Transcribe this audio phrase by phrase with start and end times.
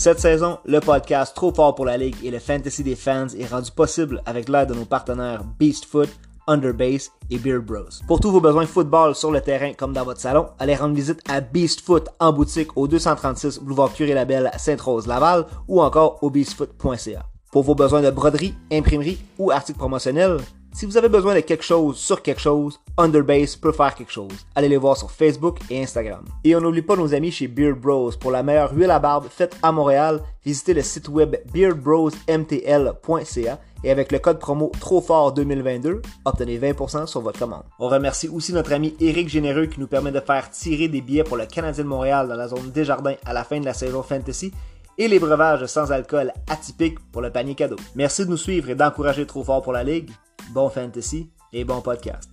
[0.00, 3.44] Cette saison, le podcast Trop fort pour la Ligue et le Fantasy des fans est
[3.44, 6.08] rendu possible avec l'aide de nos partenaires Beastfoot,
[6.46, 7.84] Underbase et Beard Bros.
[8.08, 11.20] Pour tous vos besoins football sur le terrain comme dans votre salon, allez rendre visite
[11.28, 17.26] à Beastfoot en boutique au 236 boulevard Curie-Labelle Sainte-Rose-Laval ou encore au beastfoot.ca.
[17.52, 20.38] Pour vos besoins de broderie, imprimerie ou articles promotionnels,
[20.72, 24.30] si vous avez besoin de quelque chose sur quelque chose, Underbase peut faire quelque chose.
[24.54, 26.24] Allez les voir sur Facebook et Instagram.
[26.44, 28.10] Et on n'oublie pas nos amis chez Beard Bros.
[28.20, 33.90] Pour la meilleure huile à barbe faite à Montréal, visitez le site web beardbrosmtl.ca et
[33.90, 37.64] avec le code promo TROFORT 2022, obtenez 20% sur votre commande.
[37.78, 41.24] On remercie aussi notre ami Eric Généreux qui nous permet de faire tirer des billets
[41.24, 44.02] pour le Canadien de Montréal dans la zone Desjardins à la fin de la saison
[44.02, 44.52] Fantasy
[45.00, 47.76] et les breuvages sans alcool atypiques pour le panier cadeau.
[47.94, 50.10] Merci de nous suivre et d'encourager Trop Fort pour la Ligue
[50.52, 52.28] bon fantasy et bon podcast.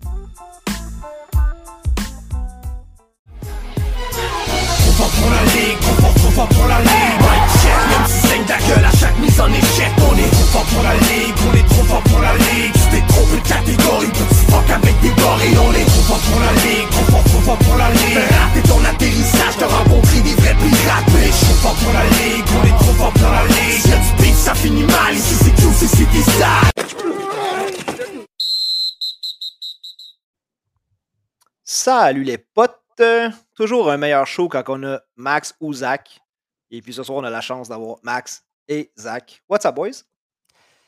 [8.08, 9.92] Si saigne ta gueule à chaque mise en échec.
[10.10, 12.74] On est trop fort pour la ligue, on est trop fort pour la ligue.
[12.74, 15.58] Tu t'es trompé de catégorie, petit fuck avec des gorilles.
[15.60, 18.18] On est trop fort pour la ligue, trop fort, trop fort pour la ligue.
[18.18, 21.10] Rater ton atterrissage, t'as rencontré des vrais pirates.
[21.14, 23.86] Mais je suis fort pour la ligue, on est trop fort pour la ligue.
[23.86, 26.72] Y'a du beef, ça finit mal, ici c'est tout, c'est c'était sale.
[31.64, 32.74] Salut les potes!
[33.56, 36.22] Toujours un meilleur show quand on a Max ou Zach.
[36.72, 39.42] Et puis ce soir, on a la chance d'avoir Max et Zach.
[39.50, 40.04] What's up, boys?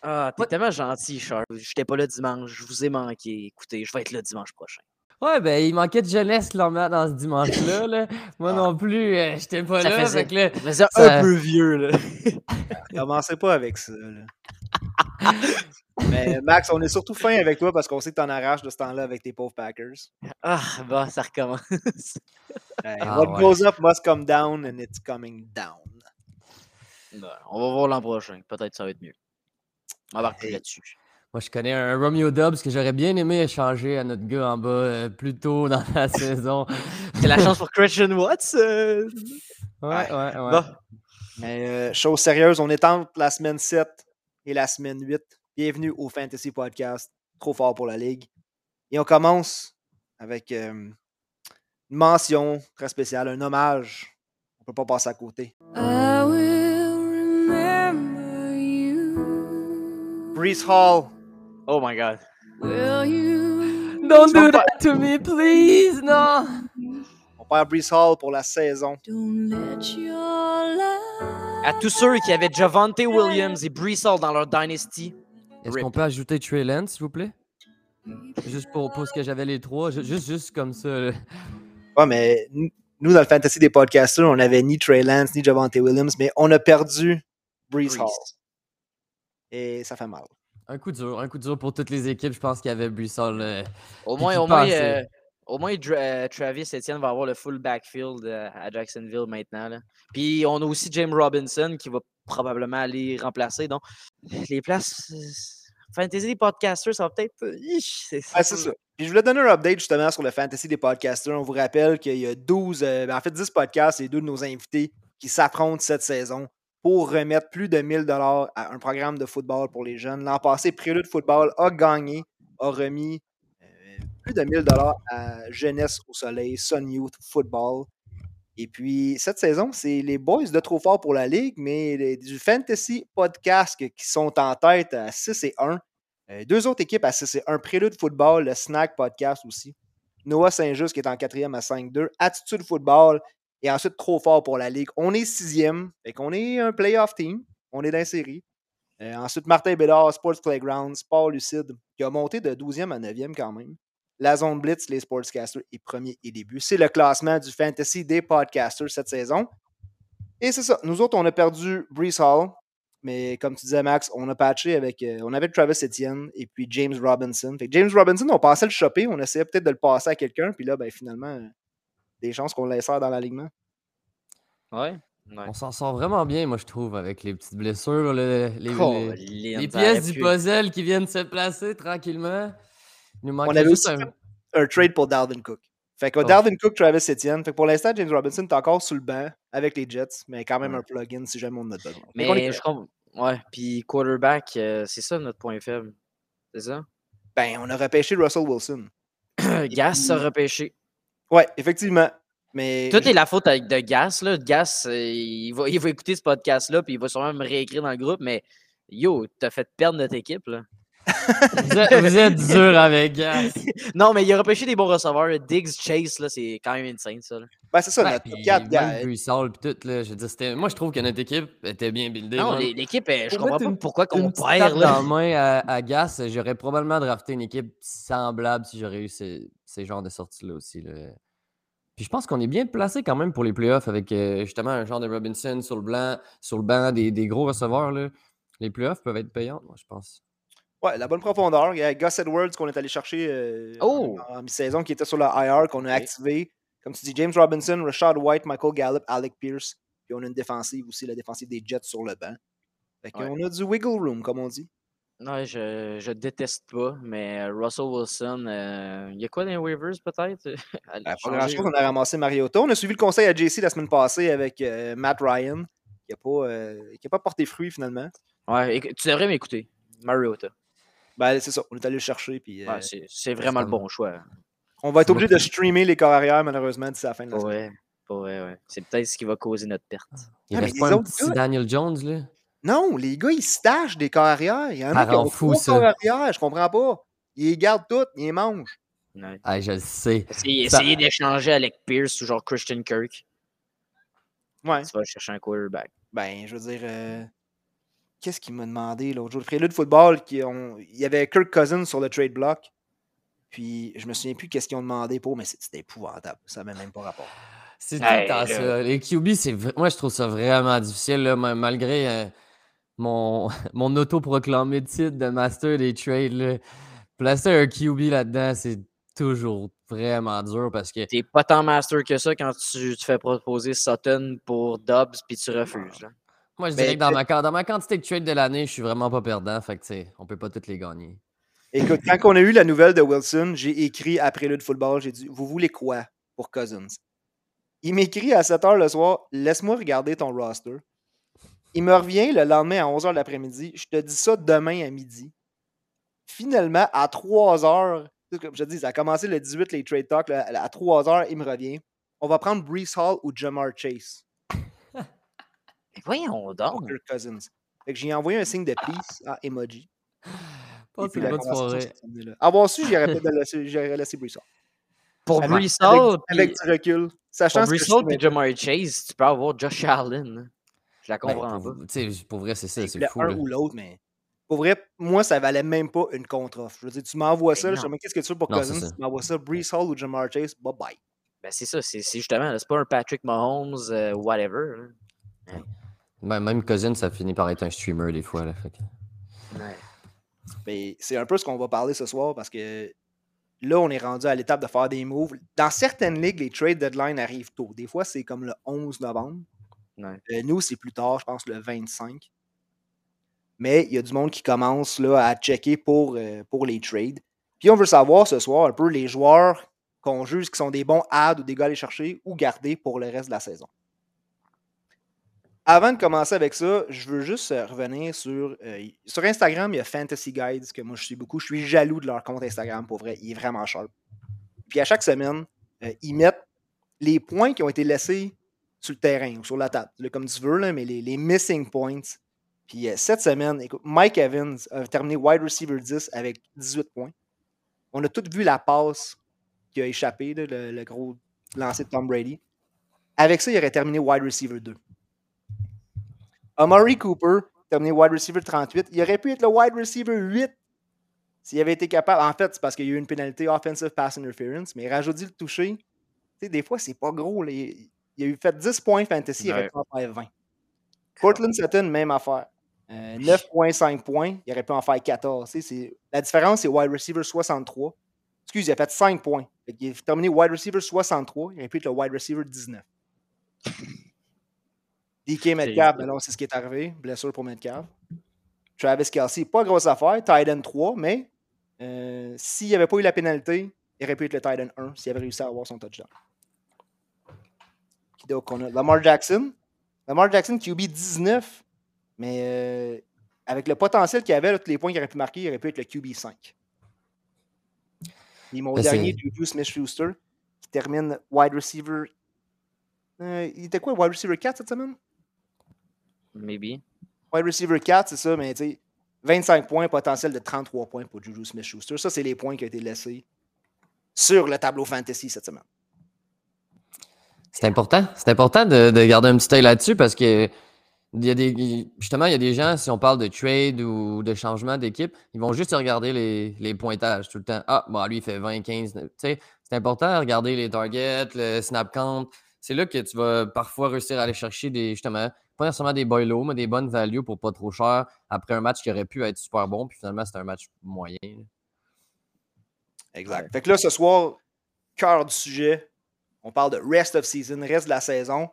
[0.01, 1.45] Ah, t'es tellement gentil, Charles.
[1.55, 2.51] J'étais pas là dimanche.
[2.51, 3.47] Je vous ai manqué.
[3.47, 4.81] Écoutez, je vais être là dimanche prochain.
[5.21, 7.87] Ouais, ben, il manquait de jeunesse là, dans ce dimanche-là.
[7.87, 8.07] Là.
[8.39, 9.99] Moi non plus, euh, j'étais pas Ça là.
[10.05, 11.97] faisait- fait que là, Ça faisait ça- un peu vieux, là.
[12.95, 13.91] Commencez pas avec ça.
[13.97, 14.21] là.
[16.09, 18.69] Mais Max, on est surtout fin avec toi parce qu'on sait que t'en arraches de
[18.69, 19.93] ce temps-là avec tes pauvres Packers.
[20.41, 21.61] Ah, bon, ça recommence.
[22.83, 23.39] Hey, Ah, what ouais.
[23.41, 25.75] goes up must come down and it's coming down.
[27.13, 28.41] Bon, on va voir l'an prochain.
[28.47, 29.13] Peut-être ça va être mieux.
[30.13, 30.51] On va Hey.
[30.51, 30.81] là-dessus.
[31.33, 34.57] moi, je connais un Romeo Dobbs que j'aurais bien aimé échanger à notre gars en
[34.57, 36.65] bas euh, plus tôt dans la saison.
[37.15, 38.55] C'est la chance pour Christian Watts.
[38.55, 39.09] euh.
[39.81, 40.51] Ouais, ouais, ouais.
[40.51, 40.63] Bon.
[41.39, 43.87] Mais euh, chose sérieuse, on est entre la semaine 7
[44.45, 45.21] et la semaine 8.
[45.59, 48.23] Bienvenue au Fantasy Podcast, trop fort pour la Ligue.
[48.91, 49.75] Et on commence
[50.17, 50.95] avec euh, une
[51.89, 54.15] mention très spéciale, un hommage.
[54.61, 55.53] On peut pas passer à côté.
[55.75, 60.33] I will remember you.
[60.33, 61.09] Brees Hall,
[61.67, 62.19] Oh my god.
[62.61, 64.07] Will you?
[64.07, 66.01] Don't do that to me, please!
[66.01, 66.47] Non!
[67.37, 68.95] on perd Brees Hall pour la saison.
[69.05, 71.65] Don't let your light.
[71.65, 75.13] À tous ceux qui avaient Javante Williams et Brees Hall dans leur Dynasty.
[75.65, 77.31] Est-ce qu'on peut ajouter Trey Lance, s'il vous plaît?
[78.47, 81.11] Juste pour, pour ce que j'avais les trois, ju- juste, juste comme ça.
[81.97, 85.75] Ouais, mais nous, dans le fantasy des podcasters, on n'avait ni Trey Lance ni Javante
[85.75, 87.21] Williams, mais on a perdu
[87.69, 87.97] Brees.
[87.99, 88.07] Hall.
[89.51, 90.23] Et ça fait mal.
[90.67, 92.33] Un coup dur, un coup dur pour toutes les équipes.
[92.33, 93.41] Je pense qu'il y avait Brissol.
[93.41, 93.63] euh,
[94.05, 95.01] Au moins, qui au moins, passait.
[95.01, 95.03] euh,
[95.47, 99.67] au moins euh, Travis Etienne va avoir le full backfield euh, à Jacksonville maintenant.
[99.69, 99.79] là.
[100.13, 101.99] Puis on a aussi James Robinson qui va
[102.29, 103.67] probablement aller remplacer.
[103.67, 103.81] Donc,
[104.49, 105.11] les places.
[105.13, 105.17] euh,
[105.95, 107.33] Fantasy des podcasters, ça va peut-être.
[107.43, 108.55] euh, c'est Ah, ça.
[108.95, 111.33] Puis je voulais donner un update justement sur le fantasy des podcasters.
[111.39, 114.21] On vous rappelle qu'il y a 12, euh, ben, en fait 10 podcasts et deux
[114.21, 116.47] de nos invités qui s'affrontent cette saison
[116.83, 120.23] pour remettre plus de 1000 dollars à un programme de football pour les jeunes.
[120.23, 122.23] L'an passé, Prélude Football a gagné,
[122.59, 123.19] a remis
[123.63, 123.65] euh,
[124.21, 127.85] plus de 1000 dollars à Jeunesse au Soleil, Sun Youth Football.
[128.61, 132.37] Et puis, cette saison, c'est les boys de trop fort pour la Ligue, mais du
[132.37, 135.79] Fantasy Podcast qui sont en tête à 6 et 1.
[136.29, 137.57] Euh, deux autres équipes à 6 et 1.
[137.59, 139.73] Prélude Football, le Snack Podcast aussi.
[140.25, 142.09] Noah Saint-Just qui est en quatrième à 5-2.
[142.19, 143.21] Attitude Football
[143.63, 144.89] et ensuite trop fort pour la Ligue.
[144.97, 145.91] On est sixième.
[146.05, 147.41] Fait qu'on est un playoff team.
[147.71, 148.43] On est dans la série.
[149.01, 153.33] Euh, ensuite, Martin Bédard, Sports Playground, Sport Lucide, qui a monté de 12e à 9e
[153.33, 153.77] quand même.
[154.19, 156.59] La zone Blitz, les Sportscasters est premier et début.
[156.59, 159.47] C'est le classement du fantasy des podcasters cette saison.
[160.41, 160.77] Et c'est ça.
[160.83, 162.49] Nous autres, on a perdu Brees Hall.
[163.01, 165.01] Mais comme tu disais, Max, on a patché avec.
[165.03, 167.55] euh, on avait Travis Etienne et puis James Robinson.
[167.57, 169.07] Fait que James Robinson, on pensait le choper.
[169.07, 170.51] On essayait peut-être de le passer à quelqu'un.
[170.51, 171.47] Puis là, ben, finalement, euh,
[172.21, 173.47] des chances qu'on le laisse faire dans l'alignement.
[174.73, 174.97] Ouais.
[175.31, 175.45] ouais.
[175.47, 179.11] On s'en sort vraiment bien, moi, je trouve, avec les petites blessures, le- les, Oh,
[179.69, 182.51] pièces du pu- puzzle qui viennent se placer tranquillement.
[183.23, 184.13] Il nous manque avait juste aussi un...
[184.61, 185.59] Un trade pour Dalvin Cook.
[185.99, 186.23] Fait que Oh.
[186.23, 187.43] Dalvin Cook, Travis Etienne.
[187.43, 190.43] Fait que pour l'instant, James Robinson est encore sous le banc avec les Jets, mais
[190.45, 190.79] quand même Ouais.
[190.79, 192.01] un plugin si jamais on en a besoin.
[192.15, 192.87] Mais je comprends.
[193.15, 195.93] Ouais, puis quarterback, euh, c'est ça notre point faible.
[196.53, 196.83] C'est ça?
[197.35, 198.87] Ben, on a repêché Russell Wilson.
[199.69, 200.73] Gas a repêché.
[201.31, 202.09] Ouais, effectivement.
[202.53, 204.19] Mais Tout est la faute avec de Gas.
[204.23, 204.37] Là.
[204.37, 207.83] Gas, euh, il va, il va écouter ce podcast-là, puis il va sûrement me réécrire
[207.83, 208.43] dans le groupe, mais
[208.89, 210.47] yo, t'as fait perdre notre équipe.
[210.47, 210.63] Là.
[211.65, 213.51] Vous êtes, vous êtes dur avec Gas.
[213.95, 215.39] Non, mais il a repêché des bons receveurs.
[215.39, 217.39] Diggs, Chase, là, c'est quand même insane, ça.
[217.39, 217.45] là.
[217.71, 218.91] ben, c'est ça, Ouais, notre puis top 4 gars.
[219.05, 219.23] pis
[219.61, 222.37] tout, là, je c'était- moi je trouve que notre équipe était bien buildée.
[222.37, 224.77] Non, l'é- l'équipe, elle- je comprends pas une- pourquoi qu'on perd.
[224.77, 224.87] Là.
[224.91, 229.07] dans la main à, à Gas, j'aurais probablement drafté une équipe semblable si j'aurais eu
[229.09, 230.81] ces, ces genres de sorties-là aussi.
[230.81, 230.91] là.
[231.95, 234.69] Puis je pense qu'on est bien placé quand même pour les playoffs avec euh, justement
[234.71, 237.91] un genre de Robinson sur le, blanc, sur le banc, des, des gros receveurs.
[237.91, 238.07] Là.
[238.61, 240.23] Les playoffs peuvent être payants, moi, je pense.
[240.81, 241.73] Ouais, la bonne profondeur.
[241.73, 244.17] Il y a Gus Edwards qu'on est allé chercher euh, Oh!
[244.29, 246.51] en, en mi-saison qui était sur la IR, qu'on a activé.
[246.83, 249.75] Comme tu dis, James Robinson, Rashad White, Michael Gallup, Alec Pierce.
[250.07, 252.33] Puis on a une défensive aussi, la défensive des Jets sur le banc.
[253.03, 254.69] Fait qu'on a du wiggle room, comme on dit.
[255.19, 259.57] Ouais, je, je déteste pas, mais Russell Wilson, euh, il y a quoi dans les
[259.57, 260.43] waivers peut-être?
[260.93, 262.61] Ben, pas grand-chose, on a ramassé Mariota.
[262.61, 265.63] On a suivi le conseil à JC la semaine passée avec euh, Matt Ryan,
[266.07, 268.09] qui n'a pas, euh, qui a pas porté fruit finalement.
[268.47, 269.69] Ouais, tu devrais m'écouter.
[270.03, 270.47] Mariota.
[271.19, 272.39] Ben, c'est ça, on est allé le chercher.
[272.39, 274.21] Puis, euh, Ouais, c'est- c'est vraiment le bon choix.
[274.83, 277.37] on va être obligé de streamer les corps arrière, malheureusement, d'ici la fin de la
[277.37, 277.47] saison.
[277.49, 277.69] Ouais,
[278.09, 278.57] ouais, ouais.
[278.67, 280.07] C'est peut-être ce qui va causer notre perte.
[280.49, 282.21] Il Ah, reste pas un petit gars- Daniel Jones, là?
[282.63, 284.71] Non, les gars, ils se tachent des corps arrière.
[284.71, 285.73] Il y en a Ça qui ont fou, ça.
[285.73, 287.05] corps arrière, je comprends pas.
[287.35, 288.79] Ils les gardent toutes, ils les mangent.
[289.15, 289.39] Ouais.
[289.43, 290.25] Ah, je le sais.
[290.29, 293.25] Essayez, Ça- essayez d'échanger avec Pierce ou genre Christian Kirk.
[294.63, 294.83] Ouais.
[294.83, 295.89] Tu vas chercher un quarterback.
[296.13, 297.23] Ben, je veux dire, euh,
[298.21, 299.41] qu'est-ce qu'il m'a demandé l'autre jour?
[299.41, 300.77] Le prélude de football, qui ont...
[300.79, 302.59] il y avait Kirk Cousins sur le trade block.
[303.49, 306.37] Puis, je me souviens plus qu'est-ce qu'ils ont demandé pour, mais c'est- c'était épouvantable.
[306.45, 307.27] Ça n'avait même pas rapport.
[307.79, 308.81] C'est tout le temps ça.
[308.83, 312.25] Les QB, c'est moi je trouve ça vraiment difficile, là, malgré euh,
[312.97, 316.33] mon, mon autoproclamé titre de master des trades.
[316.33, 316.57] Là.
[317.17, 318.79] Placer un QB là-dedans, c'est
[319.15, 323.17] toujours vraiment dur parce que T'es pas tant master que ça quand tu te fais
[323.17, 326.01] proposer Sutton pour Dobbs puis tu refuses.
[326.01, 326.09] là.
[326.59, 328.81] Moi je dirais que dans ma, dans ma quantité de trades de l'année, je suis
[328.81, 329.59] vraiment pas perdant.
[329.61, 331.17] Fait que tu sais, on peut pas toutes les gagner.
[331.71, 335.11] Écoute, quand on a eu la nouvelle de Wilson, j'ai écrit à prélude football, j'ai
[335.11, 336.87] dit Vous voulez quoi pour Cousins?
[337.81, 340.77] Il m'écrit à 7 h le soir Laisse-moi regarder ton roster.
[341.73, 343.71] Il me revient le lendemain à 11 h l'après-midi.
[343.75, 345.31] Je te dis ça demain à midi.
[346.25, 348.07] Finalement, à 3 h,
[348.41, 350.29] comme je te dis, ça a commencé le 18, les trade talks.
[350.29, 351.79] à 3 h, il me revient.
[352.19, 354.25] On va prendre Brees Hall ou Jamar Chase
[356.05, 356.71] voyons donc.
[356.79, 357.37] pour Kirk Cousins.
[357.85, 359.89] Fait que j'ai envoyé un signe de peace à emoji.
[360.27, 361.93] Et une la bonne soirée.
[362.39, 364.43] Avoir su, j'aurais peut-être laissé, j'aurais laissé Brees Hall.
[365.25, 367.09] Pour Avec- Brees avec, Hall, avec puis- du recul.
[367.31, 370.49] Sachant pour trouvais- puis Jamar Chase, tu peux avoir Josh Allen.
[371.03, 371.85] Je la Ben, comprends pour, pas.
[372.27, 373.21] pour vrai, c'est ça, c'est fou.
[373.21, 373.35] un là.
[373.35, 373.99] ou l'autre, mais
[374.47, 376.77] pour vrai, moi, ça valait même pas une contre-offre.
[376.81, 378.57] Je veux dire, tu m'envoies ça, Mais je dis, qu'est-ce que tu veux pour Non,
[378.57, 378.79] Cousins?
[378.79, 378.89] ça.
[378.91, 380.97] Tu m'envoies ça, Brees Hall ou Jamar Chase, bye bye.
[381.41, 384.87] Ben, c'est ça, c'est c'est justement, là, c'est pas un Patrick Mahomes, euh, whatever.
[385.47, 385.63] Même,
[386.21, 388.45] même Cousin, ça finit par être un streamer des fois.
[388.45, 389.75] Là, fait que- Ouais.
[390.65, 392.91] Mais c'est un peu ce qu'on va parler ce soir parce que
[393.61, 395.33] là, on est rendu à l'étape de faire des moves.
[395.55, 397.71] Dans certaines ligues, les trade deadline arrivent tôt.
[397.75, 399.41] Des fois, c'est comme le 11 novembre.
[399.97, 400.17] Ouais.
[400.31, 402.29] Euh, nous, c'est plus tard, je pense le 25.
[403.57, 406.79] Mais il y a du monde qui commence là, à checker pour, euh, pour les
[406.79, 407.19] trades.
[407.59, 409.69] Puis on veut savoir ce soir un peu les joueurs
[410.01, 412.77] qu'on juge qui sont des bons ads ou des gars à aller chercher ou garder
[412.77, 413.67] pour le reste de la saison.
[415.71, 418.57] Avant de commencer avec ça, je veux juste euh, revenir sur.
[418.65, 421.39] euh, sur Instagram, il y a Fantasy Guides, que moi je suis beaucoup.
[421.39, 423.19] Je suis jaloux de leur compte Instagram, pour vrai.
[423.21, 423.91] Il est vraiment sharp.
[424.67, 425.45] Puis à chaque semaine,
[425.83, 426.43] euh, ils mettent
[426.99, 428.35] les points qui ont été laissés
[428.79, 432.01] sur le terrain ou sur la table, comme tu veux, là, mais les, missing points.
[432.65, 437.11] Puis cette semaine, écoute, Mike Evans a terminé wide receiver 10 avec 18 points.
[437.93, 439.15] On a tous vu la passe
[439.71, 441.15] qui a échappé, le, le gros
[441.55, 442.39] lancer de Tom Brady.
[443.17, 444.73] Avec ça, il aurait terminé wide receiver 2.
[446.59, 447.39] Amari Cooper,
[447.69, 448.89] terminé wide receiver 38.
[448.91, 450.51] Il aurait pu être le wide receiver 8
[451.41, 452.21] s'il avait été capable.
[452.21, 455.23] En fait, c'est parce qu'il y a eu une pénalité offensive pass interference, mais rajouter
[455.25, 455.77] le toucher,
[456.41, 457.43] des fois, c'est pas gros.
[457.43, 457.51] là.
[457.51, 460.25] Il, il a eu fait 10 points fantasy, il aurait pu en faire 20.
[461.21, 462.45] Portland Sutton, même affaire.
[462.91, 465.49] Euh, 9,5 points, il aurait pu en faire 14.
[465.51, 467.93] Tu sais, c'est- La différence, c'est wide receiver 63.
[468.43, 469.47] Excuse, il a fait 5 points.
[469.65, 472.83] Fait il a terminé wide receiver 63, il aurait pu être le wide receiver 19.
[475.35, 476.93] DK Metcalf, ben non, c'est ce qui est arrivé.
[476.99, 477.85] Blessure pour Metcalf.
[478.77, 480.23] Travis Kelsey, pas grosse affaire.
[480.23, 481.29] Titan 3, mais
[481.81, 483.69] euh, s'il n'y avait pas eu la pénalité,
[483.99, 486.07] il aurait pu être le Titan 1 s'il avait réussi à avoir son touchdown.
[488.27, 488.69] D'autre qu'on a?
[488.69, 489.53] Lamar Jackson.
[490.07, 491.63] Lamar Jackson, QB 19,
[492.17, 492.99] mais euh,
[493.45, 495.59] avec le potentiel qu'il avait, là, tous les points qu'il aurait pu marquer, il aurait
[495.59, 496.55] pu être le QB 5.
[498.53, 500.09] Et mon Ben, dernier, Juju Smith-Schuster,
[500.61, 502.03] qui termine wide receiver
[503.21, 504.95] Euh, il était quoi, wide receiver 4 cette semaine?
[506.41, 506.81] Maybe.
[507.33, 508.79] Wide receiver 4, c'est ça, mais tu sais,
[509.23, 511.97] 25 points, potentiel de 33 points pour Juju Smith-Schuster.
[511.97, 513.25] Ça, c'est les points qui ont été laissés
[514.15, 515.63] sur le tableau fantasy cette semaine.
[517.51, 518.07] C'est important.
[518.15, 520.49] C'est important de, de garder un petit œil là-dessus parce que
[521.13, 523.81] il y a des, justement, il y a des gens, si on parle de trade
[523.81, 527.63] ou de changement d'équipe, ils vont juste regarder les, les pointages tout le temps.
[527.67, 528.93] Ah, bon, lui, il fait 20, 15.
[528.93, 532.27] Tu sais, c'est important de regarder les targets, le snap count.
[532.61, 536.05] C'est là que tu vas parfois réussir à aller chercher des, justement, pas nécessairement des
[536.05, 539.03] boy low, mais des bonnes values pour pas trop cher après un match qui aurait
[539.03, 539.87] pu être super bon.
[539.87, 541.17] Puis finalement, c'est un match moyen.
[543.13, 543.51] Exact.
[543.51, 544.37] Fait que là, ce soir,
[544.95, 545.89] cœur du sujet,
[546.43, 548.49] on parle de rest of season, reste de la saison.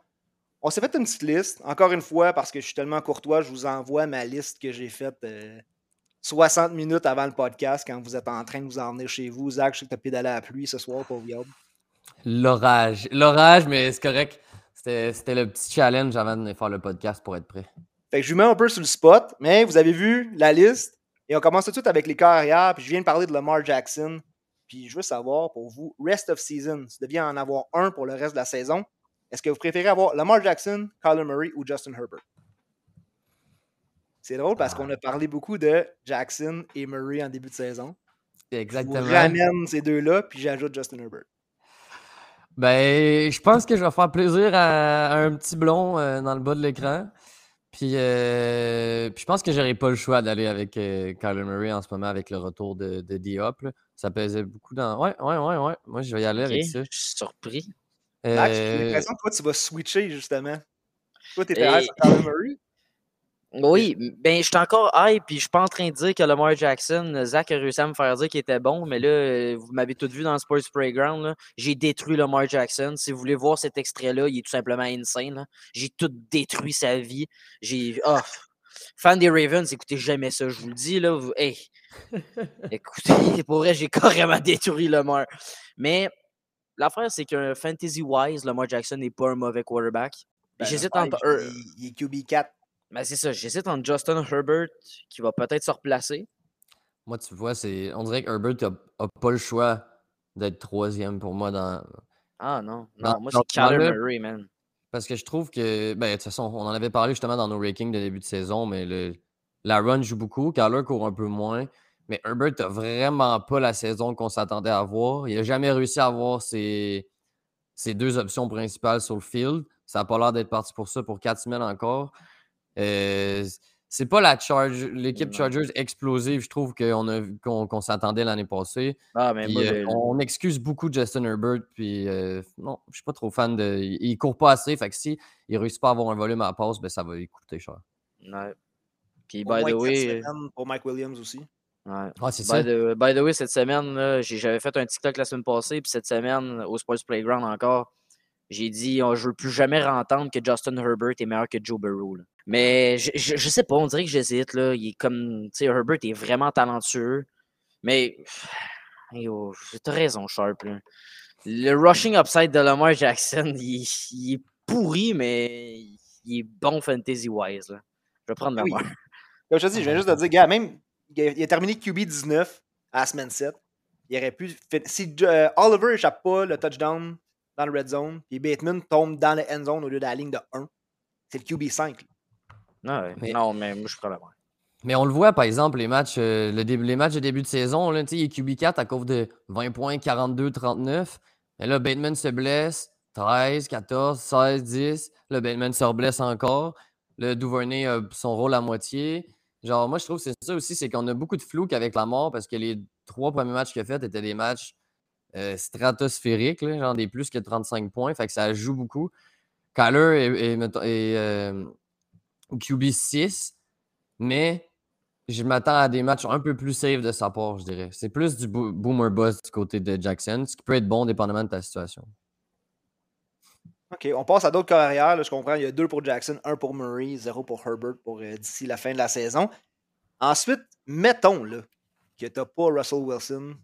[0.61, 1.61] On s'est fait une petite liste.
[1.63, 4.73] Encore une fois, parce que je suis tellement courtois, je vous envoie ma liste que
[4.73, 5.61] j'ai faite euh,
[6.23, 9.29] 60 minutes avant le podcast quand vous êtes en train de vous en venir chez
[9.29, 9.49] vous.
[9.49, 11.23] Zach, je sais que tu as pédalé à la pluie ce soir, pauvre.
[12.25, 13.07] L'orage.
[13.11, 14.41] L'orage, mais c'est correct.
[14.83, 17.65] C'était le petit challenge avant de faire le podcast pour être prêt.
[18.11, 20.53] Fait que je vous mets un peu sur le spot, mais vous avez vu la
[20.53, 20.97] liste.
[21.27, 22.73] Et on commence tout de suite avec les carrières.
[22.75, 24.21] Puis je viens de parler de Lamar Jackson.
[24.67, 27.89] Puis je veux savoir pour vous, rest of season, si vous deviez en avoir un
[27.89, 28.85] pour le reste de la saison,
[29.31, 32.25] est-ce que vous préférez avoir Lamar Jackson, Kyler Murray ou Justin Herbert?
[34.21, 37.95] C'est drôle parce qu'on a parlé beaucoup de Jackson et Murray en début de saison.
[38.51, 39.01] Je vous Exactement.
[39.01, 41.23] ramène ces deux-là, puis j'ajoute Justin Herbert.
[42.57, 46.33] Ben, je pense que je vais faire plaisir à, à un petit blond euh, dans
[46.33, 47.07] le bas de l'écran.
[47.71, 51.71] Puis, euh, puis je pense que j'aurais pas le choix d'aller avec euh, Kyler Murray
[51.71, 53.61] en ce moment avec le retour de, de Diop.
[53.61, 53.71] là.
[53.95, 54.99] Ça pesait beaucoup dans.
[54.99, 55.75] Ouais, ouais, ouais, ouais.
[55.85, 56.81] Moi, je vais y aller avec ça.
[56.83, 57.69] Je suis surpris.
[58.25, 60.57] Max, j'ai Euh, l'impression que toi, tu vas switcher, justement.
[61.35, 62.57] Toi, t'es Et- sur Kyler Murray?
[63.53, 66.21] Oui, ben, je suis encore hype, puis je suis pas en train de dire que
[66.21, 69.55] Lamar Jackson, Zach a réussi à me faire dire qu'il était bon, mais là, euh,
[69.57, 71.23] vous m'avez tout vu dans le Sports Playground.
[71.23, 71.35] là.
[71.57, 72.95] J'ai détruit Lamar Jackson.
[72.97, 75.33] Si vous voulez voir cet extrait-là, il est tout simplement insane.
[75.35, 75.45] là.
[75.73, 77.25] J'ai tout détruit sa vie.
[77.61, 78.01] J'ai.
[78.05, 78.19] Oh,
[78.97, 80.99] fan des Ravens, écoutez jamais ça, je vous le dis.
[80.99, 81.57] Là, vous- hey.
[82.71, 85.25] Écoutez, pour vrai, j'ai carrément détruit Lamar.
[85.77, 86.09] Mais
[86.77, 90.13] l'affaire, c'est qu'un fantasy-wise, Lamar Jackson n'est pas un mauvais quarterback.
[90.59, 91.17] Ben, J'hésite entre.
[91.77, 92.45] il, il est QB4.
[92.91, 94.67] Ben, c'est ça, j'hésite entre Justin Herbert,
[95.09, 96.27] qui va peut-être se replacer.
[97.05, 97.93] moi, tu vois, c'est.
[97.93, 98.55] On dirait que Herbert
[98.99, 99.85] a, a pas le choix
[100.35, 101.83] d'être troisième pour moi dans.
[102.39, 104.47] Ah non, Dans- non, moi c'est ce Kyler Murray, man.
[104.91, 107.47] Parce que je trouve que, ben, de toute façon, on en avait parlé justement dans
[107.47, 109.13] nos rankings de début de saison, mais le,
[109.63, 110.51] la run joue beaucoup.
[110.51, 111.65] Kyler court un peu moins.
[112.07, 115.27] Mais Herbert n'a vraiment pas la saison qu'on s'attendait à avoir.
[115.27, 117.09] Il n'a jamais réussi à avoir ses,
[117.75, 119.65] ses deux options principales sur le field.
[119.85, 122.13] Ça n'a pas l'air d'être parti pour ça pour quatre semaines encore.
[122.77, 123.45] Euh,
[123.89, 125.31] c'est pas la charge, l'équipe.
[125.31, 128.97] Chargers explosive, je trouve qu'on a vu- qu'on qu'on s'attendait l'année passée.
[129.15, 131.61] Ah, mais Puis, moi, euh, on excuse beaucoup Justin Herbert.
[131.73, 133.77] Puis euh, non, je suis pas trop fan de.
[133.81, 134.75] Il, court pas assez.
[134.75, 135.17] Fait que si
[135.47, 137.59] il réussit pas à avoir un volume à la passe, ben ça va lui coûter
[137.59, 137.77] cher.
[138.21, 138.53] Ouais.
[139.27, 140.21] Puis, by the way,
[140.55, 141.39] pour Mike Williams aussi.
[141.85, 142.09] ouais.
[142.21, 142.61] Ah, c'est ça.
[142.61, 145.81] By the, by the way, cette semaine, là, j'avais fait un TikTok la semaine passée,
[145.81, 147.93] puis cette semaine, au Sports Playground encore,
[148.49, 151.79] j'ai dit oh, je veux plus jamais entendre que Justin Herbert est meilleur que Joe
[151.79, 152.15] Burrow.
[152.15, 152.23] là.
[152.45, 154.53] Mais je, je, je sais pas, on dirait que j'hésite.
[154.53, 154.73] là.
[154.73, 157.25] Il est comme, tu sais, Herbert est vraiment talentueux.
[157.83, 158.17] Mais,
[159.11, 160.63] yo, t'as raison, Sharp.
[160.63, 160.79] là.
[161.45, 165.79] Le rushing upside de Lamar Jackson, il, il est pourri, mais
[166.25, 167.67] il est bon fantasy-wise.
[167.69, 167.73] Je
[168.31, 168.71] vais prendre Oui.
[168.71, 168.83] Lamar.
[169.49, 170.79] Comme je te dis, je viens juste de dire, gars, même,
[171.15, 172.61] il a, terminé QB 19
[172.91, 173.53] à la semaine 7.
[174.09, 174.55] Il aurait pu.
[174.85, 177.17] Si euh, Oliver échappe pas le touchdown
[177.57, 180.15] dans le red zone, puis Bateman tombe dans le end zone au lieu de la
[180.15, 180.67] ligne de 1,
[181.29, 182.01] c'est le QB 5.
[182.01, 182.07] là.
[182.87, 183.15] Ah ouais.
[183.19, 184.31] Mais- Non, mais moi, je prends Lamar.
[184.83, 187.41] Mais on le voit, par exemple, les matchs, euh, le début, les matchs de début
[187.41, 191.17] de saison, là, tu sais, il est QB4 à cause de 20 points, 42, 39.
[191.59, 195.11] Et là, Bateman se blesse, 13, 14, 16, 10.
[195.31, 196.75] Là, Bateman se reblesse encore.
[197.17, 199.27] Le Duvernay a son rôle à moitié.
[199.63, 201.95] Genre, moi, je trouve que c'est ça aussi, c'est qu'on a beaucoup de flou avec
[201.95, 204.75] la mort parce que les trois premiers matchs qu'il a fait étaient des matchs
[205.35, 208.13] euh, stratosphériques, là, genre des plus que 35 points.
[208.15, 209.11] Fait que ça joue beaucoup.
[209.75, 211.65] Kyler est, euh,
[212.59, 213.55] QB 6,
[214.19, 214.71] mais
[215.27, 217.89] je m'attends à des matchs un peu plus safe de sa part, je dirais.
[217.91, 221.05] C'est plus du bo- boomer bust du côté de Jackson, ce qui peut être bon
[221.05, 222.07] dépendamment de ta situation.
[223.91, 225.21] OK, on passe à d'autres carrières.
[225.23, 228.37] je comprends, il y a deux pour Jackson, un pour Murray, zéro pour Herbert euh,
[228.37, 229.49] d'ici la fin de la saison.
[230.19, 233.55] Ensuite, mettons que tu n'as pas Russell Wilson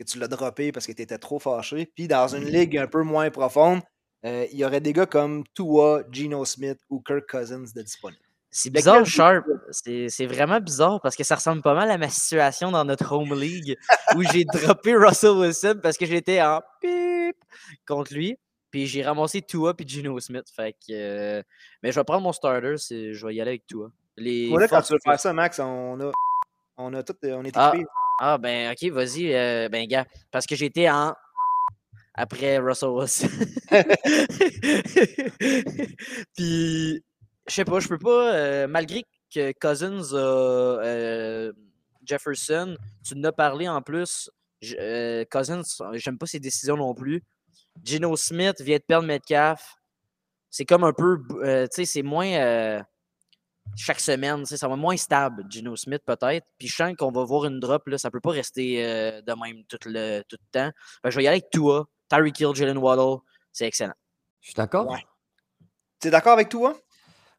[0.00, 1.90] que tu l'as droppé parce que tu étais trop fâché.
[1.94, 3.80] Puis dans une ligue un peu moins profonde,
[4.24, 8.22] euh, il y aurait des gars comme Tua, Geno Smith ou Kirk Cousins de disponibles.
[8.50, 9.46] C'est bizarre, Sharp.
[9.70, 13.38] C'est vraiment bizarre parce que ça ressemble pas mal à ma situation dans notre home
[13.38, 13.76] league
[14.16, 17.36] où j'ai droppé Russell Wilson parce que j'étais en pip
[17.86, 18.36] contre lui.
[18.72, 20.46] Puis j'ai ramassé Tua puis Geno Smith.
[20.54, 21.42] Fait que, euh,
[21.82, 22.74] mais je vais prendre mon starter.
[22.78, 23.90] Je vais y aller avec Tua.
[24.16, 26.10] Les Moi, là, quand tu veux faire ça, Max, on a.
[26.76, 27.14] On a tout.
[27.22, 27.72] On est Ah.
[28.22, 29.32] Ah, ben, ok, vas-y.
[29.34, 31.14] euh, ben, gars, parce que j'étais en.
[32.14, 33.28] Après Russell Wilson.
[36.36, 37.02] Puis,
[37.48, 38.34] je sais pas, je peux pas.
[38.34, 40.16] euh, malgré que Cousins a
[40.84, 41.52] euh,
[42.04, 44.30] Jefferson, tu en as parlé en plus.
[44.60, 45.62] j- euh, Cousins,
[45.94, 47.22] j'aime pas ses décisions non plus.
[47.84, 49.76] Geno Smith vient de perdre Metcalf.
[50.50, 51.18] C'est comme un peu.
[51.30, 52.82] tu sais, c'est moins.
[53.76, 56.46] Chaque semaine, ça va moins stable, Geno Smith peut-être.
[56.58, 59.32] Puis je sens qu'on va voir une drop, là, ça peut pas rester euh, de
[59.32, 60.70] même tout le, tout le temps.
[61.04, 63.20] Je vais y aller avec Tua, Tyreek Hill, Jalen Waddle,
[63.52, 63.94] c'est excellent.
[64.40, 64.88] Je suis d'accord.
[64.90, 65.04] Ouais.
[66.00, 66.74] Tu es d'accord avec toi?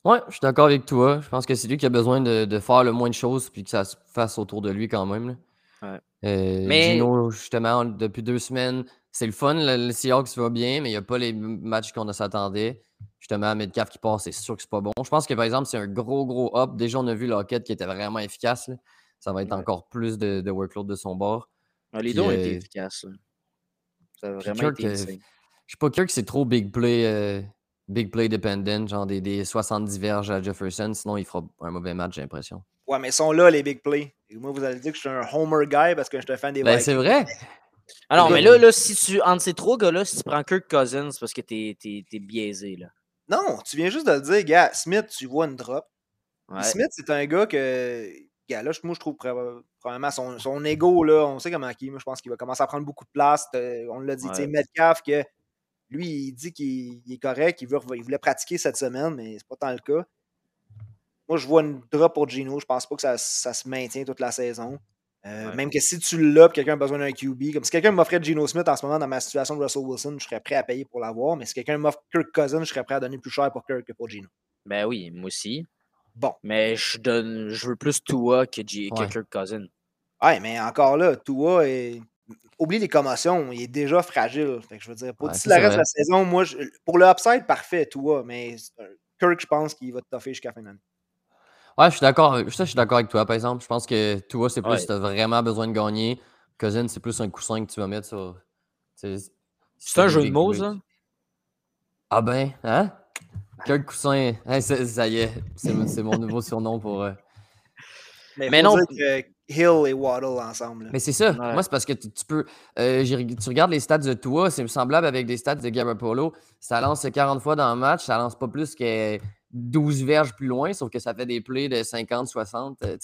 [0.03, 1.19] Ouais, je suis d'accord avec toi.
[1.21, 3.49] Je pense que c'est lui qui a besoin de, de faire le moins de choses
[3.49, 5.37] puis que ça se fasse autour de lui quand même.
[5.81, 5.99] Ouais.
[6.25, 9.53] Euh, Mais- Gino, justement, depuis deux semaines, c'est le fun.
[9.55, 12.83] Le, le Seahawks va bien, mais il n'y a pas les matchs qu'on s'attendait.
[13.19, 14.91] Justement, Metcalf qui passe, c'est sûr que c'est pas bon.
[15.03, 16.71] Je pense que par exemple, c'est un gros, gros up.
[16.75, 18.67] Déjà, on a vu Lockett qui était vraiment efficace.
[18.67, 18.75] là.
[19.19, 19.57] Ça va être Ouais.
[19.59, 21.49] encore plus de, de workload de son bord.
[21.93, 23.03] Ah, les deux ont euh, été efficaces.
[23.03, 23.11] là.
[24.19, 25.19] Ça a puis vraiment Kirk, été euh, insane.
[25.67, 27.41] Je suis pas sûr que c'est trop big play, euh,
[27.87, 30.91] big play dependent, genre des, des 70 verges à Jefferson.
[30.93, 32.63] Sinon, il fera un mauvais match, j'ai l'impression.
[32.87, 34.13] Ouais, mais ils sont là, les big plays.
[34.29, 36.33] Et moi, vous allez dire que je suis un homer guy parce que je suis
[36.33, 36.85] un fan des Ben, Vikings.
[36.85, 37.25] c'est vrai.
[38.11, 41.11] Non, mais là, là, si tu, entre ces trois gars-là, si tu prends Kirk Cousins,
[41.11, 42.87] c'est parce que t'es, t'es biaisé, là.
[43.29, 44.71] Non, tu viens juste de le dire, gars.
[44.73, 45.85] Smith, tu vois une drop.
[46.49, 46.63] Ouais.
[46.63, 48.11] Smith, c'est un gars que.
[48.49, 51.71] Gars, là, je- moi, je trouve proba- probablement son, son ego, là, on sait comment
[51.73, 51.89] qui.
[51.89, 53.47] Moi, je pense qu'il va commencer à prendre beaucoup de place.
[53.53, 54.47] On l'a dit, tu sais.
[54.47, 55.23] Metcalf, que
[55.89, 59.37] lui, il dit qu'il il est correct, il, veut, il voulait pratiquer cette semaine, mais
[59.37, 60.05] c'est pas tant le cas.
[61.29, 62.59] Moi, je vois une drop pour Gino.
[62.59, 64.77] Je pense pas que ça, ça se maintient toute la saison.
[65.25, 65.55] Euh, Ouais.
[65.55, 68.21] Même que si tu l'as, puis quelqu'un a besoin d'un QB, comme si quelqu'un m'offrait
[68.23, 70.63] Gino Smith en ce moment dans ma situation de Russell Wilson, je serais prêt à
[70.63, 71.35] payer pour l'avoir.
[71.37, 73.83] Mais si quelqu'un m'offre Kirk Cousins, je serais prêt à donner plus cher pour Kirk
[73.85, 74.27] que pour Gino.
[74.65, 75.65] Ben oui, moi aussi.
[76.15, 76.33] Bon.
[76.43, 79.05] Mais je donne, je veux plus Tua que, G- que.
[79.05, 79.67] Kirk Cousins.
[80.23, 82.01] Ouais, mais encore là, Tua est.
[82.57, 84.59] Oublie les commotions, il est déjà fragile.
[84.67, 86.97] Fait que je veux dire, pour Ouais, c'est reste de la saison, moi, je- pour
[86.97, 88.55] le upside, parfait, Tua, mais
[89.19, 90.79] Kirk, je pense qu'il va te toffer jusqu'à la fin de l'année.
[91.77, 92.33] Ouais, je suis d'accord.
[92.35, 93.61] avec- Ça, je suis d'accord avec toi, par exemple.
[93.63, 94.77] Je pense que toi, c'est plus Ouais.
[94.77, 96.19] si tu as vraiment besoin de gagner.
[96.59, 98.35] Cousin, c'est plus un coussin que tu vas mettre sur.
[98.95, 99.15] C'est
[99.97, 100.75] un des jeu de mots, ça?
[102.09, 102.91] Ah ben, hein?
[103.65, 104.33] Quel coussin?
[104.45, 107.03] Hey, ça, y est, c'est mon- nouveau surnom pour.
[107.03, 107.11] euh,
[108.37, 108.75] Mais, Mais non.
[108.75, 110.85] que Hill et Waddle ensemble.
[110.85, 110.89] là.
[110.93, 111.31] Mais c'est ça.
[111.31, 111.53] Ouais.
[111.53, 112.45] Moi, c'est parce que tu, tu peux.
[112.79, 116.33] euh, tu regardes les stats de toi, c'est semblable avec les stats de Garoppolo.
[116.59, 119.17] Ça lance 40 fois dans le match, ça lance pas plus que
[119.53, 122.81] 12 verges plus loin, sauf que ça fait des plays de 50, 60.
[122.83, 122.97] euh,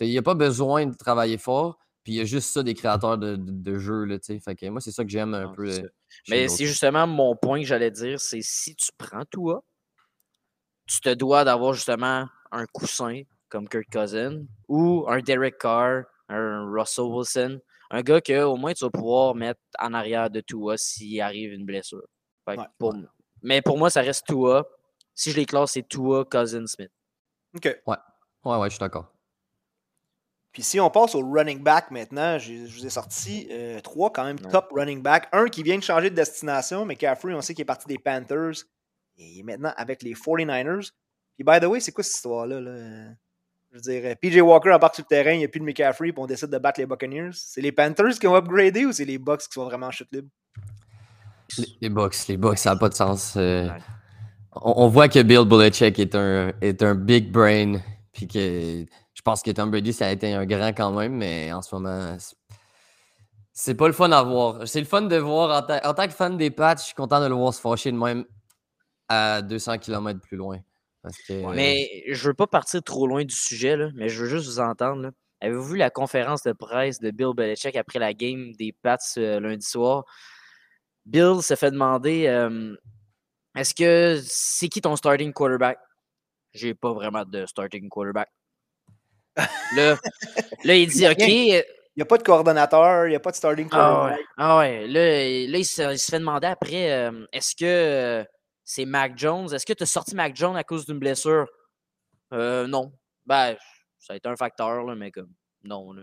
[0.00, 1.78] il n'y a pas besoin de travailler fort.
[2.02, 4.04] Puis il y a juste ça des créateurs de, de, de jeux.
[4.04, 5.68] Là, fait que moi, c'est ça que j'aime un peu.
[5.70, 5.82] euh,
[6.30, 9.62] Mais c'est justement mon point que j'allais dire, c'est si tu prends Tua,
[10.86, 16.70] tu te dois d'avoir justement un coussin comme Kirk Cousin ou un Derek Carr, un
[16.72, 20.76] Russell Wilson, un gars que au moins tu vas pouvoir mettre en arrière de Tua
[20.78, 22.06] s'il arrive une blessure.
[22.48, 22.66] Fait que Ouais.
[22.78, 23.10] pour moi-
[23.42, 24.66] Mais pour moi, ça reste Tua.
[25.20, 26.90] Si je les classe, c'est Tua, Cousin, Smith.
[27.54, 27.64] OK.
[27.86, 27.96] Ouais,
[28.44, 29.12] ouais, je suis d'accord.
[30.52, 34.24] Puis si on passe au running back maintenant, je vous ai sorti euh, trois quand
[34.24, 34.50] même Ouais.
[34.50, 35.28] top running back.
[35.32, 37.98] Un qui vient de changer de destination, mais Caffrey, on sait qu'il est parti des
[37.98, 38.64] Panthers.
[39.18, 40.90] Et il est maintenant avec les 49ers.
[41.36, 42.60] Puis by the way, c'est quoi cette histoire-là?
[42.60, 43.12] là?
[43.70, 46.12] Je veux dire, PJ Walker embarque sur le terrain, il n'y a plus de McCaffrey,
[46.12, 47.30] puis on décide de battre les Buccaneers.
[47.34, 50.08] C'est les Panthers qui ont upgradé ou c'est les Bucks qui sont vraiment en chute
[50.12, 50.28] libre?
[51.58, 53.34] Les, les box, les box, ça n'a pas de sens.
[53.36, 53.78] euh, Ouais.
[54.52, 57.80] On, voit que Bill Belichick est un, big brain.
[58.14, 61.74] Je pense que Tom Brady, ça a été un grand quand même, mais en ce
[61.74, 62.16] moment,
[63.52, 64.66] c'est- pas le fun à voir.
[64.66, 66.94] C'est le fun de voir, en, ta- en tant que fan des Pats, je suis
[66.94, 68.24] content de le voir se fâcher de même
[69.08, 70.58] à 200 km plus loin.
[71.54, 75.10] Mais je veux pas partir trop loin du sujet, mais je veux juste vous entendre.
[75.40, 79.40] Avez-vous vu la conférence de presse de Bill Belichick après la game des Pats euh,
[79.40, 80.04] lundi soir?
[81.06, 82.76] Bill s'est fait demander euh,
[83.56, 85.78] est-ce que c'est qui ton starting quarterback?
[86.52, 88.28] J'ai pas vraiment de starting quarterback.
[89.76, 89.96] Là,
[90.64, 91.16] là il dit OK.
[91.20, 91.64] Il
[91.96, 94.18] n'y a pas de coordonnateur, il n'y a pas de starting Ah quarterback.
[94.18, 94.86] ouais, ah ouais.
[94.86, 95.00] Là,
[95.50, 98.24] là, il, se, il se fait demander après euh, est-ce que euh,
[98.64, 99.52] c'est Mac Jones?
[99.52, 101.46] Est-ce que tu as sorti Mac Jones à cause d'une blessure?
[102.32, 102.92] Euh, Non.
[103.26, 103.56] Ben,
[103.98, 105.30] ça a été un facteur, là, mais comme,
[105.64, 105.92] non.
[105.92, 106.02] là.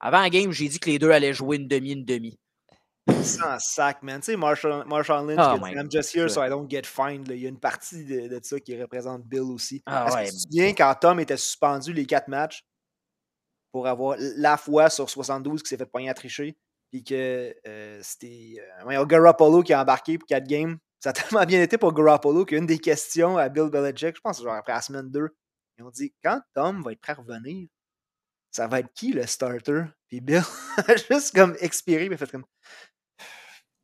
[0.00, 2.38] Avant la game, j'ai dit que les deux allaient jouer une demi, une demi.
[3.22, 4.20] Sans sac, man.
[4.20, 7.28] Tu sais, Marshall, Marshall Lynch, Oh dit, I'm just here so I don't get fined.
[7.28, 7.34] là.
[7.34, 9.82] Il y a une partie de, de ça qui représente Bill aussi.
[9.86, 10.24] Ah Est-ce ouais.
[10.24, 12.64] que tu te souviens quand Tom était suspendu les quatre matchs
[13.72, 16.56] pour avoir la fois sur 72 qui s'est fait pogner à tricher,
[16.90, 21.44] puis que euh, c'était euh, Garoppolo qui a embarqué pour quatre games, Ça a tellement
[21.44, 24.82] bien été pour Garoppolo qu'une des questions à Bill Belichick, je pense genre après la
[24.82, 25.28] semaine 2,
[25.78, 27.66] ils ont dit quand Tom va être prêt à revenir,
[28.50, 29.84] ça va être qui le starter?
[30.08, 30.42] Puis Bill
[30.86, 32.44] a juste comme expiré, mais fait comme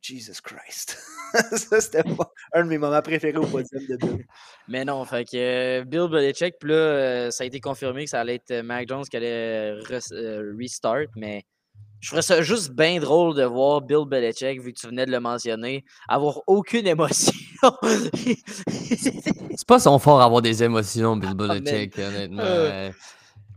[0.01, 0.97] Jesus Christ.
[1.57, 4.25] ça, c'était pas un de mes moments préférés au podium de Bill.
[4.67, 8.09] Mais non, fait que euh, Bill Belichick, puis là, euh, ça a été confirmé que
[8.09, 11.43] ça allait être euh, Mac Jones qui allait re- restart, mais
[11.99, 15.11] je ferais ça juste bien drôle de voir Bill Belichick, vu que tu venais de
[15.11, 17.33] le mentionner, avoir aucune émotion.
[18.69, 21.59] C'est pas son fort avoir des émotions, Bill man.
[21.59, 22.41] Belichick, honnêtement.
[22.43, 22.91] Euh.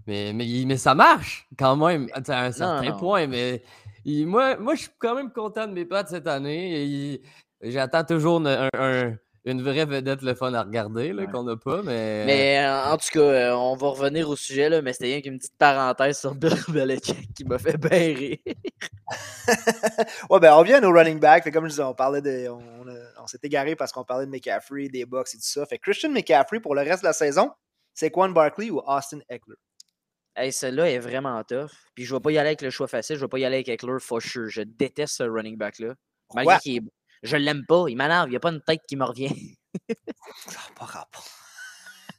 [0.07, 2.97] Mais, mais, il- mais ça marche quand même à un certain non.
[2.99, 3.27] point.
[3.29, 3.63] Mais
[4.05, 6.81] il- moi, moi, je suis quand même content de mes pattes cette année.
[6.81, 7.21] et il-
[7.65, 11.29] J'attends toujours une, un- un- une vraie vedette le fun à regarder là, Ouais.
[11.31, 11.83] qu'on n'a pas.
[11.83, 15.07] Mais, mais euh, en tout cas, euh, on va revenir au sujet, là, mais c'était
[15.07, 18.39] rien qu'une petite parenthèse sur Bill Belichick qui m'a fait bien rire.
[20.31, 21.45] ouais, ben, on revient au running back.
[21.45, 22.49] Fait comme je disais, on parlait de.
[22.49, 25.65] On, s'est égaré parce qu'on parlait de McCaffrey, des Bucks et tout ça.
[25.67, 27.51] Fait que Christian McCaffrey, pour le reste de la saison,
[27.95, 29.55] c'est Quan Barkley ou Austin Eckler?
[30.35, 31.71] Hey, celle-là est vraiment tough.
[31.95, 33.57] Puis je vais pas y aller avec le choix facile, je vais pas y aller
[33.57, 34.49] avec Eckler for sure.
[34.49, 35.95] Je déteste ce running back-là.
[36.35, 36.83] Malgré qu'il est...
[37.23, 39.33] Je l'aime pas, il m'énerve, il n'y a pas une tête qui me revient.
[40.49, 41.25] Ça pas rapport.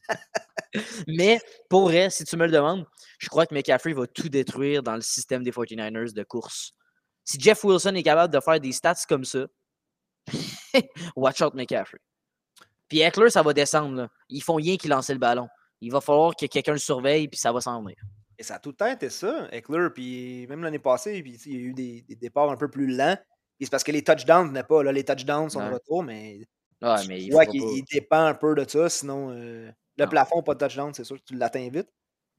[1.08, 2.86] Mais pour vrai, si tu me le demandes,
[3.20, 6.72] je crois que McCaffrey va tout détruire dans le système des 49ers de course.
[7.26, 9.46] Si Jeff Wilson est capable de faire des stats comme ça,
[11.16, 12.00] watch out McCaffrey.
[12.88, 13.96] Puis Eckler, ça va descendre.
[13.96, 14.10] Là.
[14.30, 15.48] Ils font rien qu'ils lancent le ballon.
[15.84, 17.98] Il va falloir que quelqu'un le surveille, puis ça va s'en venir.
[18.40, 19.90] Et ça a tout le temps été ça, Eckler.
[19.94, 22.88] Puis même l'année passée, puis, il y a eu des, des départs un peu plus
[22.88, 23.18] lents.
[23.58, 24.82] Puis c'est parce que les touchdowns venaient pas.
[24.84, 25.74] Là, les touchdowns sont de Ouais.
[25.74, 26.40] retour, mais
[26.82, 28.90] Ouais, tu mais il vois qu'il dépend un peu de ça.
[28.90, 30.10] Sinon, euh, le Non.
[30.10, 31.88] plafond, pas de touchdown, c'est sûr que tu l'atteins vite.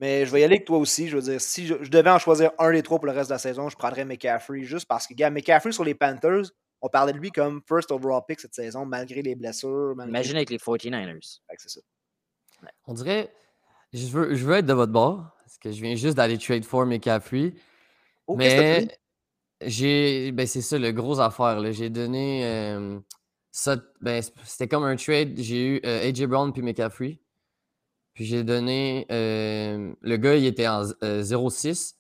[0.01, 1.09] Mais je vais y aller avec toi aussi.
[1.09, 3.31] Je veux dire, si je, je devais en choisir un des trois pour le reste
[3.31, 6.51] de la saison, je prendrais McCaffrey juste parce que, gars, McCaffrey sur les Panthers,
[6.83, 9.95] on parlait de lui comme first overall pick cette saison, malgré les blessures.
[9.97, 10.11] Malgré...
[10.11, 11.39] Imagine avec les 49ers.
[11.49, 11.81] Fait que c'est ça.
[12.87, 13.33] On dirait,
[13.93, 16.65] je veux, je veux être de votre bord, parce que je viens juste d'aller trade
[16.65, 17.55] for McCaffrey.
[18.27, 18.89] Oh, mais
[19.61, 21.61] j'ai, ben c'est ça, le gros affaire.
[21.61, 21.73] là.
[21.73, 22.99] J'ai donné euh,
[23.51, 25.35] ça, ben, c'était comme un trade.
[25.39, 27.21] J'ai eu euh, AJ Brown puis McCaffrey.
[28.15, 31.97] Puis j'ai donné, euh, le gars, il était en z- euh, 0-6,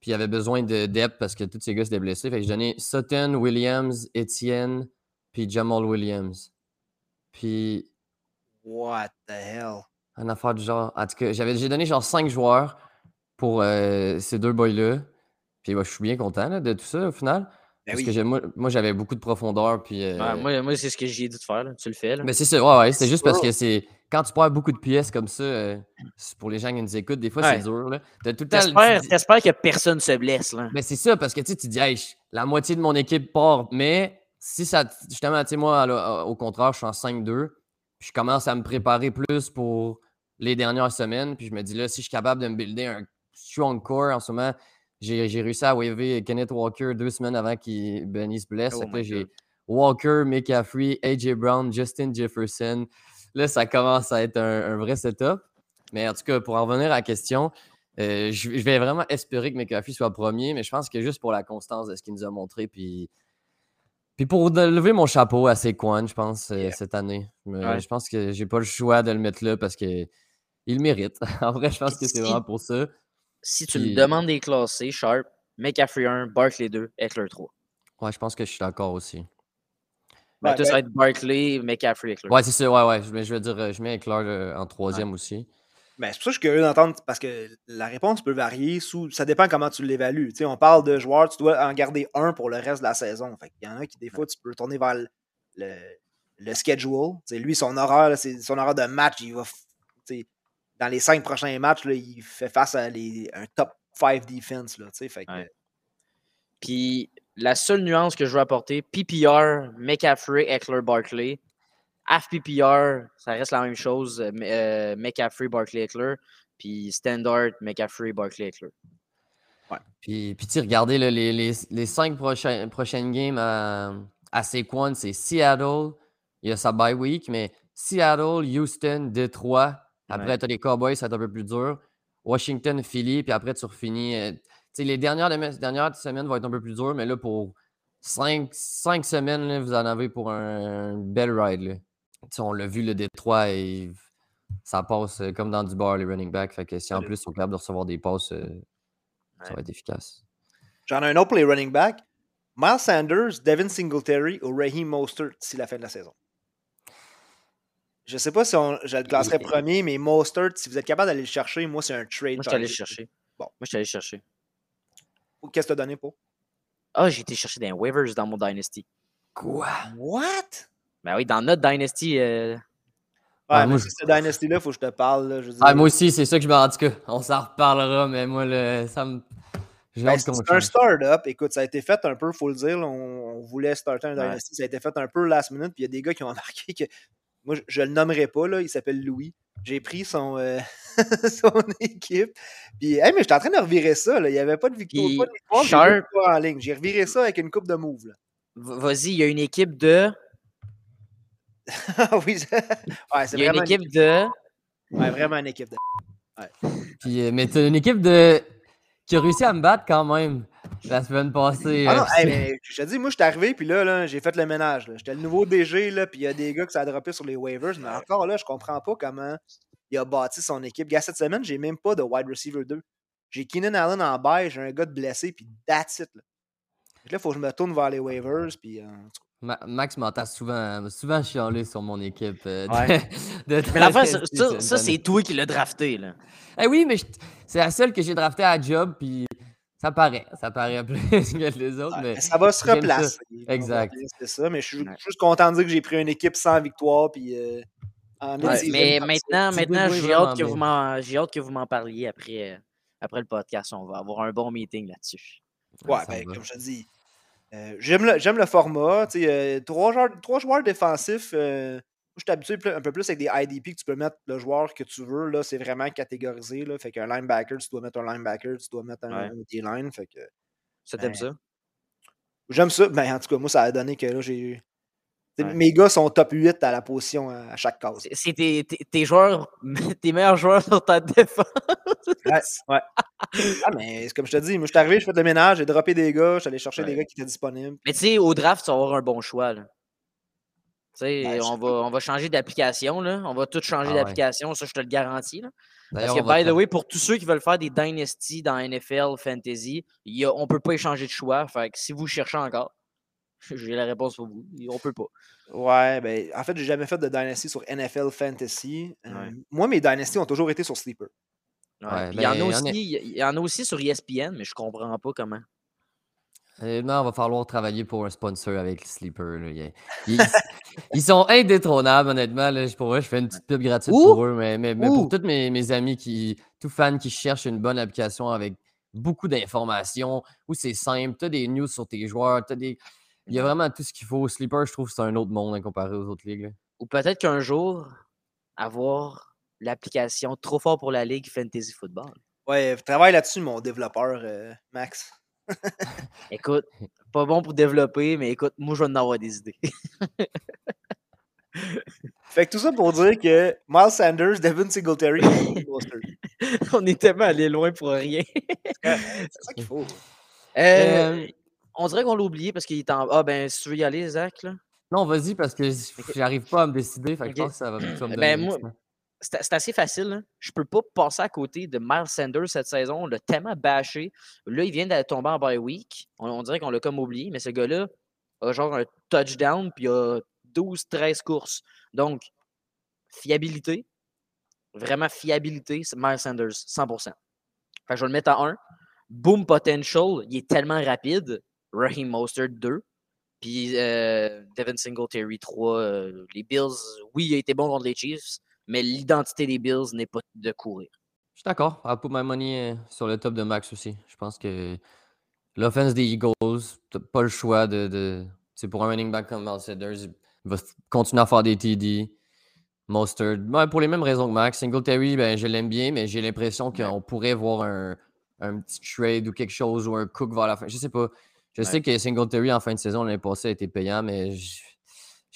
[0.00, 2.30] puis il avait besoin de depth parce que tous ces gars s'étaient blessés.
[2.30, 4.88] Fait que j'ai donné Sutton, Williams, Etienne,
[5.32, 6.52] puis Jamal Williams.
[7.32, 7.90] Puis
[8.64, 9.80] What the hell?
[10.16, 10.92] Un affaire du genre.
[10.96, 12.78] En tout cas, j'avais, j'ai donné genre 5 joueurs
[13.36, 14.98] pour euh, ces deux boys-là.
[15.62, 17.42] Puis ouais, je suis bien content là, de tout ça au final.
[17.86, 18.04] Ben parce oui.
[18.06, 19.82] que j'ai- moi, moi, j'avais beaucoup de profondeur.
[19.82, 21.62] Puis, euh, Ouais, moi, moi c'est ce que j'ai dit de faire.
[21.64, 21.74] là.
[21.74, 22.16] Tu le fais.
[22.16, 22.24] Là.
[22.24, 22.92] Mais c'est ça, ouais, ouais.
[22.92, 23.86] C'est juste parce que c'est.
[24.10, 25.76] Quand tu perds beaucoup de pièces comme ça, euh,
[26.38, 27.56] pour les gens qui nous écoutent, des fois Ouais.
[27.56, 27.88] c'est dur.
[27.90, 28.00] Là.
[28.24, 28.58] T'as tout le temps.
[28.60, 30.52] T'espères, tu dis- t'espères que personne se blesse.
[30.52, 30.68] Là.
[30.72, 32.00] Mais c'est ça, parce que tu dis, hey,
[32.32, 36.36] la moitié de mon équipe part, mais si ça, justement, tu sais, moi, là, au
[36.36, 37.48] contraire, je suis en 5-2,
[37.98, 39.98] puis je commence à me préparer plus pour
[40.38, 42.86] les dernières semaines, puis je me dis, là, si je suis capable de me builder
[42.86, 44.52] un strong core en ce moment,
[45.00, 48.74] j'ai j'ai réussi à waver Kenneth Walker deux semaines avant qu'il Benny se blesse.
[48.76, 49.26] Oh là, j'ai.
[49.68, 52.86] Walker, McCaffrey, AJ Brown, Justin Jefferson.
[53.34, 55.40] Là, ça commence à être un, un vrai setup.
[55.92, 57.50] Mais en tout cas, pour en revenir à la question,
[57.98, 61.20] euh, je, je vais vraiment espérer que McAfee soit premier, mais je pense que juste
[61.20, 63.10] pour la constance de ce qu'il nous a montré, puis,
[64.16, 66.70] puis pour lever mon chapeau à Saquon, je pense, euh, Yeah.
[66.72, 67.28] cette année.
[67.44, 67.80] Ouais.
[67.80, 70.06] Je pense que j'ai pas le choix de le mettre là parce que
[70.66, 71.16] il mérite.
[71.40, 72.86] en vrai, je pense que c'est Si- vraiment pour ça.
[73.42, 75.26] Si tu Puis- me demandes des classés, Sharp,
[75.58, 77.48] McCaffrey 1, Barkley 2, Eckler 3.
[78.00, 79.24] Ouais, je pense que je suis d'accord aussi.
[80.42, 82.30] Ben, ben- ça va être Barkley, McCaffrey, Eckler.
[82.30, 83.02] Ouais, c'est ça, ouais, ouais.
[83.02, 85.48] Je, mais je veux dire, je mets Eclair euh, en troisième aussi.
[85.98, 88.80] Ben, c'est pour ça que je suis curieux d'entendre, parce que la réponse peut varier.
[88.80, 90.30] Sous, ça dépend comment tu l'évalues.
[90.32, 92.86] Tu sais, on parle de joueurs, tu dois en garder un pour le reste de
[92.88, 93.34] la saison.
[93.40, 95.08] Fait Il y en a qui, des fois, tu peux tourner vers le,
[95.56, 95.74] le,
[96.36, 97.14] le schedule.
[97.26, 99.44] Tu sais, lui, son horaire, son horaire de match, il va.
[99.44, 100.26] tu sais,
[100.78, 104.78] Dans les cinq prochains matchs, là, il fait face à les, un top 5 defense.
[104.78, 105.50] Là, tu sais, fait que, Ouais.
[106.60, 111.38] Puis la seule nuance que je veux apporter, PPR, McCaffrey, Eckler, Barkley.
[112.06, 114.20] Half PPR, ça reste la même chose.
[114.20, 116.14] euh, euh, McCaffrey, Barkley, Eckler.
[116.58, 118.70] Puis Standard, McCaffrey, Barkley, Eckler.
[120.00, 123.92] Puis, puis tu regardez là, les, les, les cinq prochains, prochaines games à,
[124.30, 125.90] à Saquon, c'est Seattle,
[126.42, 129.74] il y a sa bye week, mais Seattle, Houston, Detroit.
[130.08, 130.38] Après, Ouais.
[130.38, 131.78] tu as les Cowboys, ça va être un peu plus dur.
[132.24, 134.16] Washington, Philly, puis après, tu refinis.
[134.16, 134.32] euh,
[134.78, 137.54] les dernières, dernières semaines vont être un peu plus dures, mais là, pour
[138.00, 141.62] cinq, cinq semaines, là, vous en avez pour un, un bel ride.
[141.62, 141.74] Là.
[142.38, 143.90] On l'a vu, le Detroit, et
[144.64, 146.52] ça passe euh, comme dans du bar, les running backs.
[146.52, 148.44] Fait que si en plus, ils sont capables de recevoir des passes, euh,
[149.42, 150.22] ça va être efficace.
[150.86, 152.00] J'en ai un autre pour les running backs.
[152.56, 156.12] Miles Sanders, Devin Singletary ou Raheem Mostert d'ici la fin de la saison.
[158.06, 161.08] Je sais pas si on, je le classerais premier, mais Mostert, si vous êtes capable
[161.08, 162.36] d'aller le chercher, moi, c'est un trade.
[162.36, 162.74] Moi, je suis allé target.
[162.74, 163.08] chercher.
[163.38, 163.46] Bon.
[163.46, 164.22] Moi, je suis allé chercher.
[165.52, 166.14] Qu'est-ce que t'as donné pour?
[166.94, 168.84] Ah, j'ai été chercher des waivers dans mon Dynasty.
[169.34, 169.68] Quoi?
[169.96, 170.22] What?
[171.04, 172.56] Ben oui, dans notre Dynasty, euh,
[173.48, 175.28] Ouais, Ah, moi, si je- c'est Dynasty-là, faut que je te parle.
[175.28, 175.52] Là, je.
[175.60, 178.26] Ah, moi aussi, c'est ça que je me En tout cas, on s'en reparlera, mais
[178.26, 179.20] moi, le, ça me.
[179.96, 181.22] Ben, c'est qu'on c'est un start-up.
[181.26, 182.76] Écoute, ça a été fait un peu, faut le dire.
[182.78, 184.22] là, on, on voulait starter un Ouais.
[184.24, 184.56] Dynasty.
[184.56, 185.72] Ça a été fait un peu last minute.
[185.74, 186.84] Puis il y a des gars qui ont marqué que.
[187.46, 188.46] Moi, je, je le nommerai pas.
[188.48, 189.32] Là, il s'appelle Louis.
[189.64, 190.58] J'ai pris son, euh,
[191.30, 192.32] son équipe.
[192.78, 194.20] Puis, hey, mais j'étais en train de revirer ça.
[194.20, 194.28] Là.
[194.28, 195.06] Il n'y avait pas de victoire.
[195.18, 195.32] Pas de
[195.94, 196.60] victoire en ligne.
[196.60, 198.12] J'ai reviré ça avec une coupe de move.
[198.56, 200.10] Vas-y, il y a une équipe de.
[201.98, 204.24] Ah oui, c'est- ouais, c'est Il y a une équipe de.
[204.92, 205.76] ouais, vraiment une équipe de.
[207.00, 208.40] Puis, euh, mais t'as une équipe de...
[209.06, 210.44] qui a réussi à me battre quand même
[210.84, 211.86] la semaine passée.
[211.88, 214.06] Ah euh, non, hey, mais je te dis, moi, je suis arrivé, puis là, là
[214.06, 214.90] j'ai fait le ménage.
[214.96, 217.12] J'étais le nouveau DG, là, puis il y a des gars que ça a droppé
[217.12, 219.36] sur les waivers, mais encore là, je comprends pas comment
[219.90, 220.88] il a bâti son équipe.
[220.88, 222.80] Gars, cette semaine, j'ai même pas de wide receiver 2.
[223.30, 226.08] J'ai Keenan Allen en bail, j'ai un gars de blessé, puis that's it.
[226.14, 226.22] Là,
[227.10, 228.80] là, faut que je me tourne vers les waivers, puis.
[228.80, 228.86] euh,
[229.42, 232.40] Ma- Max m'entend souvent, m'a souvent chialé sur mon équipe.
[232.46, 233.10] euh, de- Ouais.
[233.46, 236.14] de Mais ça, Dynasty ça, c'est toi qui l'as drafté, là.
[236.58, 236.96] Eh oui, mais
[237.46, 239.25] c'est la seule que j'ai draftée à job, puis
[239.78, 240.26] ça paraît.
[240.40, 241.96] Ça paraît plus que les autres.
[241.96, 242.74] ouais, mais ça va se ça.
[242.74, 243.18] replacer.
[243.48, 243.94] Exact.
[244.18, 244.94] C'est ça, mais je suis Ouais.
[245.04, 247.36] juste content de dire que j'ai pris une équipe sans victoire, puis.
[247.36, 247.60] euh,
[248.18, 251.50] en Ouais, mid-season mais maintenant, maintenant j'ai hâte, que vous m'en- j'ai hâte que vous
[251.50, 252.56] m'en parliez après, euh,
[253.02, 253.74] après le podcast.
[253.74, 255.40] On va avoir un bon meeting là-dessus.
[255.86, 256.86] Ouais, ben, comme je te dis,
[257.52, 259.06] euh, j'aime le, j'aime le format.
[259.06, 261.32] tu sais, euh, trois, joueurs, trois joueurs défensifs.
[261.34, 261.78] euh,
[262.16, 264.72] je suis habitué un peu plus avec des IDP que tu peux mettre le joueur
[264.74, 265.28] que tu veux.
[265.30, 266.64] Là, c'est vraiment catégorisé.
[266.64, 269.44] Là, fait qu'un linebacker, tu dois mettre un linebacker, tu dois mettre un, Ouais.
[269.52, 269.92] D-line.
[269.92, 270.20] Fait que
[270.84, 271.32] Ça t'aime Ben, ça?
[272.48, 272.88] j'aime ça.
[272.88, 274.62] Ben, en tout cas, moi, ça a donné que là, j'ai.
[275.38, 275.52] Ouais.
[275.52, 278.08] Mes gars sont top 8 à la position à, à chaque case.
[278.12, 279.46] C'est- tes, tes- tes joueurs,
[280.00, 281.44] tes meilleurs joueurs sur ta défense.
[282.24, 282.80] Ouais, ouais.
[283.64, 285.58] Ah, mais c'est comme je te dis, moi, je suis arrivé, je fais le ménage,
[285.58, 287.76] j'ai droppé des gars, je suis allé chercher des gars qui étaient disponibles.
[287.84, 289.52] Mais tu sais, au draft, tu vas avoir un bon choix.
[289.52, 289.66] Là.
[291.00, 292.98] Ben, on, va, on va changer d'application.
[292.98, 293.98] On va tout changer Ah ouais.
[294.00, 295.40] d'application, ça, je te le garantis.
[295.42, 295.50] là.
[295.92, 299.14] Parce que, by the way, pour tous ceux qui veulent faire des Dynasty dans NFL
[299.18, 301.46] Fantasy, y a- on peut pas échanger de choix.
[301.48, 302.72] Fait que si vous cherchez encore,
[303.54, 304.44] j'ai la réponse pour vous.
[304.70, 305.04] On peut pas.
[305.52, 308.94] Ouais, ben, en fait, j'ai jamais fait de Dynasty sur NFL Fantasy.
[309.06, 309.30] Euh.
[309.50, 311.06] Moi, mes Dynasty ont toujours été sur Sleeper.
[311.82, 313.64] Ouais, Ouais, puis il, y en a ben, aussi, est- il y en a aussi
[313.64, 315.40] sur ESPN, mais je comprends pas comment.
[316.60, 319.38] Honnêtement, on va falloir travailler pour un sponsor avec Sleeper.
[319.40, 319.50] là.
[319.50, 319.72] Ils,
[320.08, 320.20] ils-
[320.94, 322.50] ils sont indétrônables, honnêtement.
[322.50, 322.66] Là.
[322.76, 324.04] Pour eux, je fais une petite pub gratuite Ouh!
[324.04, 324.34] pour eux.
[324.34, 324.94] Mais, mais, mais Ouh!
[324.94, 328.54] pour tous mes, mes amis, qui, tous fans qui cherchent une bonne application avec
[328.94, 332.78] beaucoup d'informations, où c'est simple, tu as des news sur tes joueurs, t'as des...
[333.26, 334.26] il y a vraiment tout ce qu'il faut.
[334.26, 336.44] Sleeper, je trouve que c'est un autre monde hein, comparé aux autres ligues.
[336.44, 336.50] là.
[336.80, 337.86] Ou peut-être qu'un jour,
[338.56, 342.12] avoir l'application trop fort pour la Ligue Fantasy Football.
[342.46, 345.10] Ouais, travaille là-dessus, mon développeur, euh, Max.
[346.30, 346.66] Écoute,
[347.12, 349.56] pas bon pour développer, mais écoute, moi, je vais en avoir des idées.
[352.28, 355.22] Fait que tout ça pour dire que Miles Sanders, Devin Singletary,
[356.74, 358.22] on est tellement allé loin pour rien.
[358.84, 359.84] c'est ça qu'il faut.
[360.58, 361.26] Euh, Euh,
[361.74, 363.08] on dirait qu'on l'a oublié parce qu'il est en.
[363.10, 364.54] Ah, ben, si tu veux y aller, Zach, là.
[364.90, 365.70] Non, vas-y, parce que
[366.14, 367.16] j'arrive pas à me décider.
[367.16, 368.58] Fait que je pense que ça va, me Ben, moi-.
[369.20, 370.12] C'est assez facile.
[370.12, 370.24] hein.
[370.38, 373.04] Je peux pas passer à côté de Miles Sanders cette saison.
[373.04, 374.12] On l'a tellement bâché.
[374.46, 376.08] Là, il vient de tomber en bye week.
[376.18, 377.88] On, dirait qu'on l'a comme oublié, mais ce gars-là
[378.42, 380.20] a genre un touchdown, puis a
[380.54, 381.62] 12-13 courses.
[381.94, 382.22] Donc,
[383.10, 383.86] fiabilité.
[384.74, 387.04] Vraiment fiabilité, c'est Miles Sanders, 100%.
[387.04, 387.12] Fait
[387.88, 388.56] que je vais le mettre en 1.
[389.08, 391.42] Boom potential, il est tellement rapide.
[391.72, 392.82] Raheem Mostert 2.
[393.40, 395.78] Puis euh, Devin Singletary 3.
[395.78, 396.76] euh, les Bills,
[397.14, 400.52] oui, il a été bon contre les Chiefs, mais l'identité des Bills n'est pas de
[400.52, 400.88] courir.
[401.34, 401.82] Je suis d'accord.
[401.84, 403.96] I'll put my money euh, sur le top de Max aussi.
[404.08, 404.76] Je pense que
[405.56, 406.32] l'offense des Eagles,
[406.90, 407.88] t'as pas le choix de.
[407.88, 408.24] de...
[408.54, 410.56] C'est pour un running back comme Miles Sanders, il va
[410.88, 412.10] continuer à faire des TD.
[412.88, 414.58] Mostert, ouais, pour les mêmes raisons que Max.
[414.60, 417.96] Singletary, ben, je l'aime bien, mais j'ai l'impression qu'on pourrait voir un,
[418.40, 420.68] un petit trade ou quelque chose ou un cook vers la fin.
[420.68, 421.08] Je sais pas.
[421.52, 421.66] Je Ouais.
[421.66, 424.60] sais que Singletary en fin de saison l'année passée a été payant, mais j-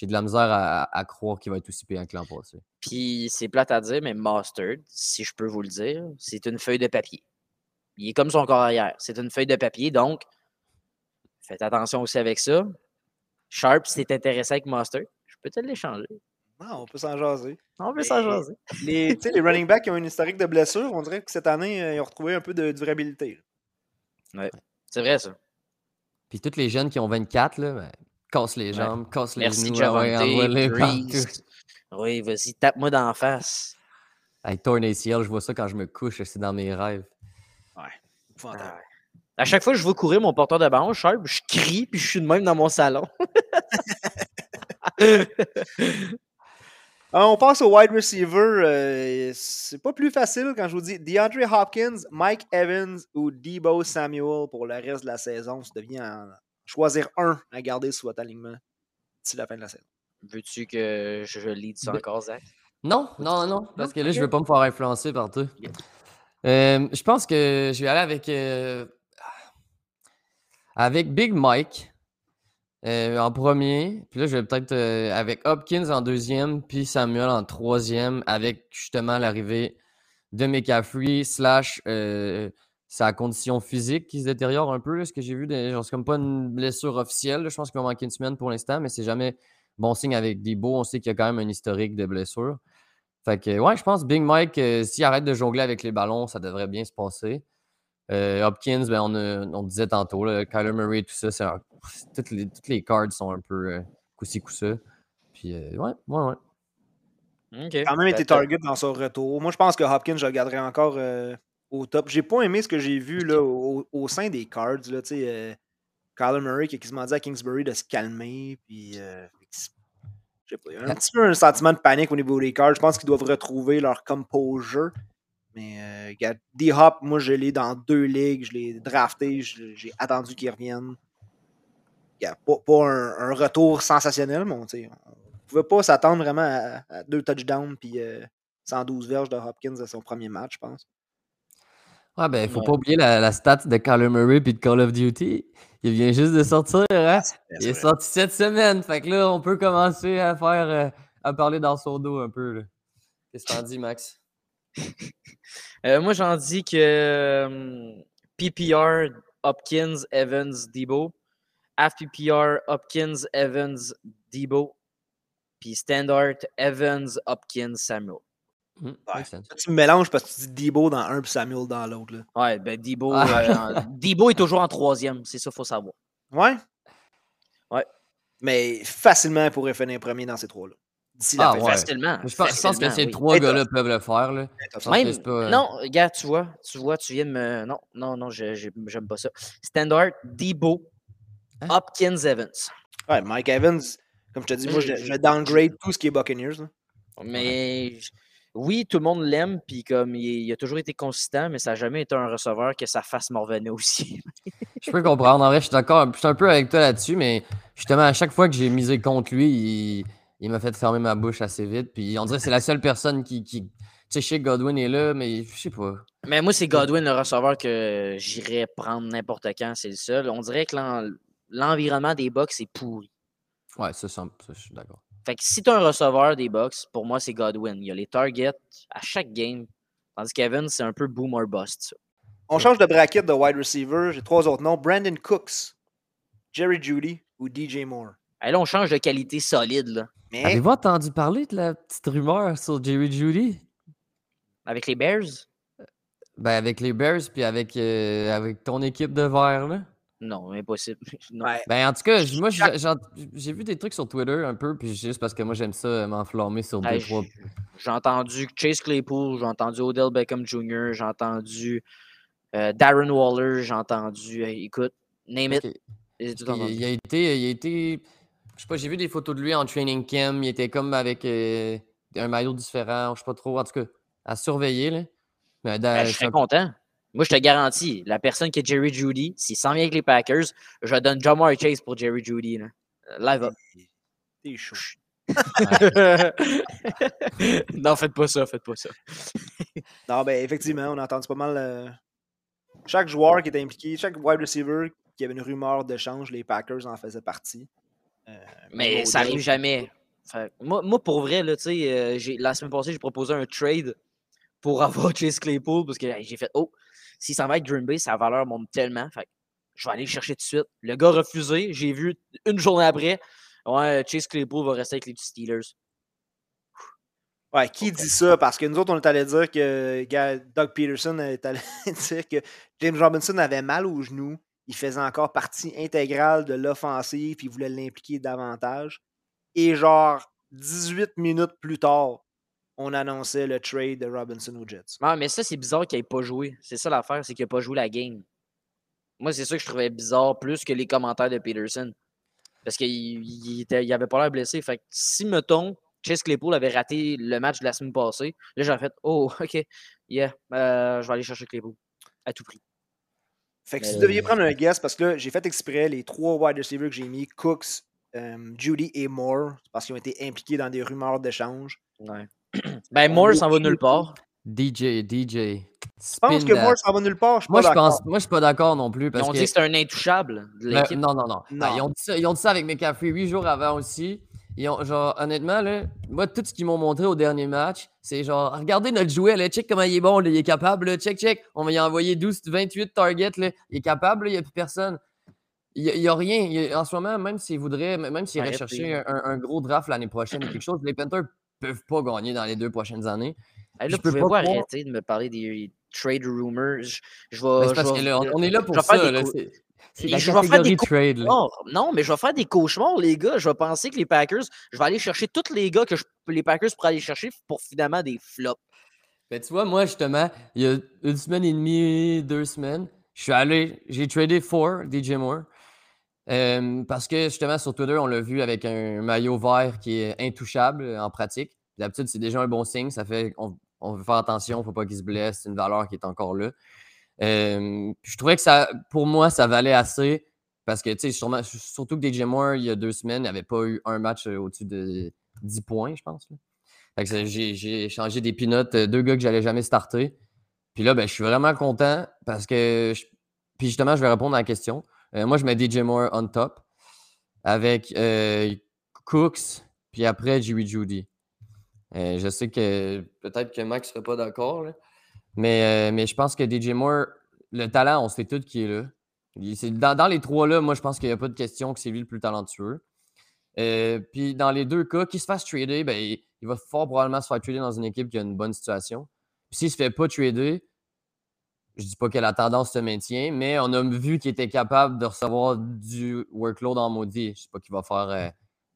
[0.01, 2.59] j'ai de la misère à, à croire qu'il va être aussi payant que l'an passé.
[2.81, 6.59] Puis c'est plate à dire, mais Mustard, si je peux vous le dire, c'est une
[6.59, 7.23] feuille de papier.
[7.99, 8.95] Il est comme son corps arrière.
[8.99, 10.23] C'est une feuille de papier, donc
[11.43, 12.67] faites attention aussi avec ça.
[13.51, 16.07] Sharp, si t'es intéressé avec Mustard, je peux te l'échanger.
[16.59, 17.59] Non, on peut s'en jaser.
[17.79, 18.55] On peut s'en jaser.
[18.83, 21.31] Les, tu sais, les running backs qui ont une historique de blessure, on dirait que
[21.31, 23.39] cette année, euh, ils ont retrouvé un peu de durabilité.
[24.87, 25.37] C'est vrai, ça.
[26.31, 27.91] Puis tous les jeunes qui ont 24, là, ben,
[28.31, 28.73] cassent les Ouais.
[28.85, 29.79] jambes, cassent les Merci, genoux.
[29.97, 30.71] ouais.
[31.93, 33.75] Oui, vas-y, tape-moi dans la face.
[34.45, 37.05] Hey, torn ACL, je vois ça quand je me couche, c'est dans mes rêves.
[38.31, 38.73] Épouvantable.
[39.37, 41.87] Ah À chaque fois que je veux courir mon porteur de ballon, Sharp, je crie
[41.87, 43.07] puis je suis de même dans mon salon.
[47.13, 48.37] Ah, on passe au wide receiver.
[48.65, 53.83] euh, c'est pas plus facile quand je vous dis DeAndre Hopkins, Mike Evans ou Debo
[53.83, 55.63] Samuel pour le reste de la saison.
[55.65, 56.29] Ça devient en-
[56.71, 58.55] choisir un à garder sur votre alignement
[59.25, 59.83] d'ici la fin de la saison.
[60.23, 62.43] Veux-tu que je, je lead ça Ben- encore, Zach?
[62.85, 64.23] Non, non, non, parce que là, je ok.
[64.23, 65.45] veux pas me faire influencer par toi.
[66.47, 68.87] Euh, je pense que je vais aller avec, euh,
[70.77, 71.93] avec Big Mike
[72.87, 74.07] euh, en premier.
[74.11, 78.67] Puis là, je vais peut-être euh, avec Hopkins en deuxième, puis Samuel en troisième, avec
[78.71, 79.77] justement l'arrivée
[80.33, 81.83] de McCaffrey, slash
[82.91, 84.97] euh, sa condition physique qui se détériore un peu.
[84.97, 87.43] Là, ce que j'ai vu, genre, c'est comme pas une blessure officielle.
[87.43, 87.49] là.
[87.49, 89.37] Je pense qu'il va manquer une semaine pour l'instant, mais c'est jamais
[89.79, 90.77] bon signe avec Debo.
[90.77, 92.59] On sait qu'il y a quand même un historique de blessures.
[93.25, 96.27] Fait que, ouais, je pense Big Mike, euh, s'il arrête de jongler avec les ballons,
[96.27, 97.43] ça devrait bien se passer.
[98.11, 101.61] Euh, Hopkins, ben, on, a- on disait tantôt, là, Kyler Murray, tout ça, c'est un-
[102.15, 103.81] toutes, les, toutes les cards sont un peu euh,
[104.17, 104.75] coup-ci, coup-ça.
[105.33, 106.35] Puis, euh, ouais, ouais, ouais.
[107.67, 107.75] Ok.
[107.75, 109.41] Il a quand même été target dans son retour.
[109.41, 111.37] Moi, je pense que Hopkins, je le garderai encore euh,
[111.71, 112.09] au top.
[112.09, 114.81] J'ai pas aimé ce que j'ai vu là, au, au sein des cards.
[114.91, 115.55] Là, euh,
[116.17, 118.59] Kyler Murray qui a quasiment dit à Kingsbury de se calmer.
[118.67, 119.27] Puis, euh,
[120.47, 122.41] je sais pas, il y a un petit peu un sentiment de panique au niveau
[122.41, 122.75] des cards.
[122.75, 124.91] Je pense qu'ils doivent retrouver leur composure.
[125.55, 128.45] Mais euh, D-Hop, moi, je l'ai dans deux ligues.
[128.45, 129.43] Je l'ai drafté.
[129.43, 130.95] J'ai attendu qu'il revienne.
[132.21, 136.43] Il a pas, pas un, un retour sensationnel, mais on, on pouvait pas s'attendre vraiment
[136.43, 138.25] à, à deux touchdowns puis euh,
[138.65, 140.87] 112 verges de Hopkins à son premier match, je pense.
[142.17, 142.67] Ouais, ben, faut Ouais.
[142.67, 145.47] pas oublier la, la stat de Kyler Murray puis de Call of Duty.
[145.83, 147.21] Il vient juste de sortir, hein?
[147.61, 148.83] Il est sorti cette semaine.
[148.83, 150.91] Fait que là, on peut commencer à faire, euh,
[151.25, 152.65] à parler dans son dos un peu.
[153.33, 154.21] Qu'est-ce que t'en dis, Max?
[155.87, 157.95] Euh, moi, j'en dis que
[158.37, 159.09] PPR,
[159.43, 161.11] Hopkins, Evans, Debo.
[161.79, 163.79] Half PPR, Hopkins, Evans,
[164.31, 164.77] Debo.
[165.59, 168.19] Puis Standard, Evans, Hopkins, Samuel.
[168.83, 168.93] Ouais.
[169.33, 172.15] Là, tu me mélanges parce que tu dis Debo dans un puis Samuel dans l'autre.
[172.15, 172.23] là.
[172.35, 173.75] Ouais, ben Debo, Ah.
[173.77, 175.25] euh, Debo est toujours en troisième.
[175.25, 175.95] C'est ça, faut savoir.
[176.33, 176.57] Ouais?
[177.71, 177.85] Ouais.
[178.41, 180.75] Mais facilement, il pourrait finir premier dans ces trois-là.
[181.15, 181.61] D'ici Ah, ouais.
[181.71, 182.19] Facilement.
[182.25, 183.11] Je pense, que ces oui.
[183.11, 184.33] trois gars-là peuvent le faire.
[184.33, 184.49] Là.
[184.91, 187.65] Même, pas, euh, non, regarde, tu vois, tu vois, tu viens de me.
[187.67, 189.29] Non, non, non, je- je- j'aime pas ça.
[189.63, 190.83] Standard, Debo,
[191.61, 191.67] Hein?
[191.69, 192.49] Hopkins, Evans.
[193.07, 193.83] Ouais, Mike Evans,
[194.33, 196.57] comme je te dis, moi, je, downgrade tout ce qui est Buccaneers.
[196.59, 196.69] là.
[197.23, 197.99] Mais
[198.55, 201.71] oui, tout le monde l'aime, puis comme il, il a toujours été consistant, mais ça
[201.71, 204.21] n'a jamais été un receveur que sa face m'en revenait aussi.
[204.83, 205.45] Je peux comprendre.
[205.45, 206.11] En vrai, je suis d'accord.
[206.13, 207.45] Je suis un peu avec toi là-dessus, mais
[207.77, 210.05] justement, à chaque fois que j'ai misé contre lui, il,
[210.41, 211.93] il m'a fait fermer ma bouche assez vite.
[211.93, 213.45] Puis on dirait que c'est la seule personne qui.
[213.45, 213.63] qui...
[213.65, 213.69] Tu
[214.09, 215.97] sais, je sais que Godwin est là, mais je sais pas.
[216.27, 220.31] mais moi, c'est Godwin, le receveur, que j'irais prendre n'importe quand, c'est le seul.
[220.31, 221.09] On dirait que l'en-
[221.51, 223.11] l'environnement des box est pourri.
[223.77, 225.03] Ouais, ça, ça, ça, je suis d'accord.
[225.27, 227.77] Fait que si tu un receveur des box, pour moi, c'est Godwin.
[227.77, 228.53] Il y a les targets
[228.91, 229.67] à chaque game.
[230.17, 231.83] Tandis qu'Evans, c'est un peu boom or bust.
[231.91, 231.97] ça.
[232.49, 234.11] On change de bracket de wide receiver.
[234.13, 234.77] J'ai trois autres noms.
[234.77, 235.75] Brandon Cooks,
[236.53, 238.13] Jerry Judy ou DJ Moore.
[238.41, 240.09] Hey, là, on change de qualité solide, là.
[240.33, 243.61] Mais Avez-vous entendu parler de la petite rumeur sur Jerry Judy?
[244.65, 245.47] Avec les Bears?
[246.39, 249.83] Ben, avec les Bears, puis avec, euh, avec ton équipe de verre, là.
[250.21, 251.01] Non, impossible.
[251.33, 251.47] Non.
[251.47, 254.95] ouais, Ben, en tout cas, moi, j'ai vu des trucs sur Twitter un peu, puis
[254.95, 257.23] juste parce que moi, j'aime ça euh, m'enflammer sur deux, trois.
[257.79, 261.83] J'ai entendu Chase Claypool, j'ai entendu Odell Beckham Jr., j'ai entendu
[262.55, 264.45] euh, Darren Waller, j'ai entendu.
[264.45, 264.93] hey, écoute,
[265.27, 265.81] name it.
[266.19, 268.03] Il, a été, il a été,
[268.57, 270.43] je sais pas, j'ai vu des photos de lui en training camp.
[270.43, 271.79] Il était comme avec euh,
[272.15, 273.59] un maillot différent, je sais pas trop.
[273.59, 273.87] En tout cas,
[274.27, 275.03] à surveiller là.
[275.65, 276.71] Mais Ben, je serais content.
[277.13, 280.03] Moi, je te garantis, la personne qui est Jerry Judy, s'il s'en vient avec les
[280.03, 280.45] Packers,
[280.83, 282.59] je donne Jamar Chase pour Jerry Judy.
[282.59, 282.67] Là.
[283.19, 283.55] Live up.
[284.43, 284.77] t'es chaud.
[287.75, 288.91] non, faites pas ça, faites pas ça.
[290.09, 291.57] Non, ben effectivement, on a entendu pas mal.
[291.57, 291.89] euh,
[292.87, 296.87] Chaque joueur qui était impliqué, chaque wide receiver qui avait une rumeur d'échange, les Packers
[296.87, 297.69] en faisaient partie.
[298.29, 298.37] Euh,
[298.73, 299.91] Mais ça arrive jamais.
[300.25, 303.47] Fait moi, moi, pour vrai, là, tu sais, euh, la semaine passée, j'ai proposé un
[303.47, 303.95] trade
[304.61, 306.71] pour avoir Chase Claypool parce que hey, j'ai fait Oh,
[307.19, 309.09] s'il s'en va avec Green Bay, sa valeur monte tellement.
[309.11, 309.31] Fait que
[309.75, 310.67] je vais aller le chercher tout de suite.
[310.83, 311.73] Le gars a refusé.
[311.73, 313.21] J'ai vu une journée après.
[313.67, 315.75] Ouais, Chase Claypool va rester avec les Steelers.
[317.53, 318.37] Ouais, qui dit ça?
[318.37, 320.05] Parce que nous autres, on est allé dire que
[320.55, 321.59] Doug Peterson est allé
[322.09, 322.37] dire que
[322.79, 324.39] James Robinson avait mal au genou.
[324.69, 329.03] Il faisait encore partie intégrale de l'offensive puis il voulait l'impliquer davantage.
[329.57, 332.25] Et genre, 18 minutes plus tard,
[332.83, 334.97] on annonçait le trade de Robinson aux Jets.
[335.03, 336.57] Ouais, mais ça, c'est bizarre qu'il n'ait pas joué.
[336.63, 338.23] C'est ça l'affaire, c'est qu'il n'a pas joué la game.
[339.19, 341.93] Moi, c'est ça que je trouvais bizarre plus que les commentaires de Peterson.
[342.65, 342.89] Parce qu'il
[343.23, 344.63] il avait pas l'air blessé.
[344.63, 345.77] Fait que si, mettons,
[346.07, 349.63] Chase Claypool avait raté le match de la semaine passée, là, j'aurais fait Oh, OK,
[350.09, 351.75] yeah, euh, je vais aller chercher Claypool.
[352.25, 352.63] À tout prix.
[353.67, 355.89] Fait que si Mais- vous deviez prendre un guess, parce que là, j'ai fait exprès
[355.91, 357.83] les trois wide receivers que j'ai mis, Cooks,
[358.17, 361.79] euh, Judy et Moore, parce qu'ils ont été impliqués dans des rumeurs d'échange.
[361.99, 362.27] Ouais.
[362.93, 364.15] ben, Moore s'en va nulle part.
[364.47, 365.63] DJ, DJ.
[366.03, 367.41] Je pense que Moore s'en va nulle part.
[367.41, 369.07] Je suis Moi, pas je pense, moi, je suis pas d'accord non plus.
[369.07, 369.37] Ils Parce ont que...
[369.37, 370.99] dit que c'était un intouchable de Ben, l'équipe.
[370.99, 371.43] non, non, non.
[371.51, 371.59] Non.
[371.59, 374.21] Ben, ils, ont dit ça, ils ont dit ça avec McCaffrey huit jours avant aussi.
[374.57, 378.25] Ils ont, genre, honnêtement, là, moi, tout ce qu'ils m'ont montré au dernier match, c'est
[378.25, 380.97] genre, regardez notre jouet, là, check comment il est bon, là, il est capable, là,
[380.97, 381.43] check, check.
[381.55, 384.43] On va y envoyer 12, 28 targets, là, il est capable, là, il n'y a
[384.43, 384.99] plus personne.
[385.77, 386.73] Il n'y a, rien.
[386.73, 390.43] A- en ce moment, même s'ils voudraient, même s'ils un- un gros draft l'année prochaine
[390.45, 391.23] ou quelque chose, les Panthers
[391.61, 393.37] peuvent pas gagner dans les deux prochaines années.
[393.87, 396.83] Je peux pas croire- arrêter de me parler des trade rumors?
[396.83, 397.01] Je,
[397.31, 397.69] je vais.
[397.69, 399.11] c'est parce je que vais- là, on, est là pour je ça.
[399.11, 399.23] là,
[399.95, 401.19] C'est la je vais faire des trade.
[401.19, 403.39] Non, mais je vais faire des cauchemars, les gars.
[403.39, 406.05] Je vais penser que les Packers, je vais aller chercher tous les gars que je-
[406.29, 408.61] les Packers pourraient aller chercher pour finalement des flops.
[409.31, 413.23] Ben, tu vois, moi, justement, il y a une semaine et demie, deux semaines, je
[413.23, 415.43] suis allé, j'ai tradé for DJ Moore.
[416.31, 420.15] Euh, parce que, justement, sur Twitter, on l'a vu avec un maillot vert qui est
[420.21, 421.53] intouchable euh, en pratique.
[421.79, 422.91] D'habitude, c'est déjà un bon signe.
[422.91, 425.41] Ça fait on, on veut faire attention, il ne faut pas qu'il se blesse.
[425.43, 426.53] C'est une valeur qui est encore là.
[427.23, 430.27] Euh, je trouvais que ça, pour moi, ça valait assez.
[430.67, 433.65] Parce que, tu sais, surtout que DJ Moore, il y a deux semaines, n'avait pas
[433.65, 435.13] eu un match au-dessus de
[435.43, 436.29] 10 points, je pense.
[436.97, 440.17] j'ai, j'ai changé des pinottes, deux gars que j'allais jamais starter.
[440.75, 442.93] Puis là, ben, je suis vraiment content parce que.
[443.59, 444.85] Puis justement, je vais répondre à la question.
[445.15, 446.61] Euh, moi, je mets DJ Moore on top
[447.43, 448.55] avec euh,
[449.05, 451.07] Cooks, puis après Jimmy Judy.
[451.97, 454.65] Euh, je sais que peut-être que Max ne serait pas d'accord,
[455.35, 457.07] mais, mais je pense que DJ Moore,
[457.51, 458.87] le talent, on sait tous qui est là.
[459.37, 461.81] Dans, dans les trois là, moi, je pense qu'il n'y a pas de question que
[461.81, 462.85] c'est lui le plus talentueux.
[463.57, 467.21] Puis dans les deux cas, qu'il se fasse trader, ben, il, il va fort probablement
[467.21, 469.09] se faire trader dans une équipe qui a une bonne situation.
[469.51, 470.65] Puis s'il ne se fait pas trader,
[471.77, 474.99] je dis pas que la tendance se maintient, mais on a vu qu'il était capable
[474.99, 477.27] de recevoir du workload en maudit.
[477.27, 478.29] Je ne sais pas qu'il va faire euh,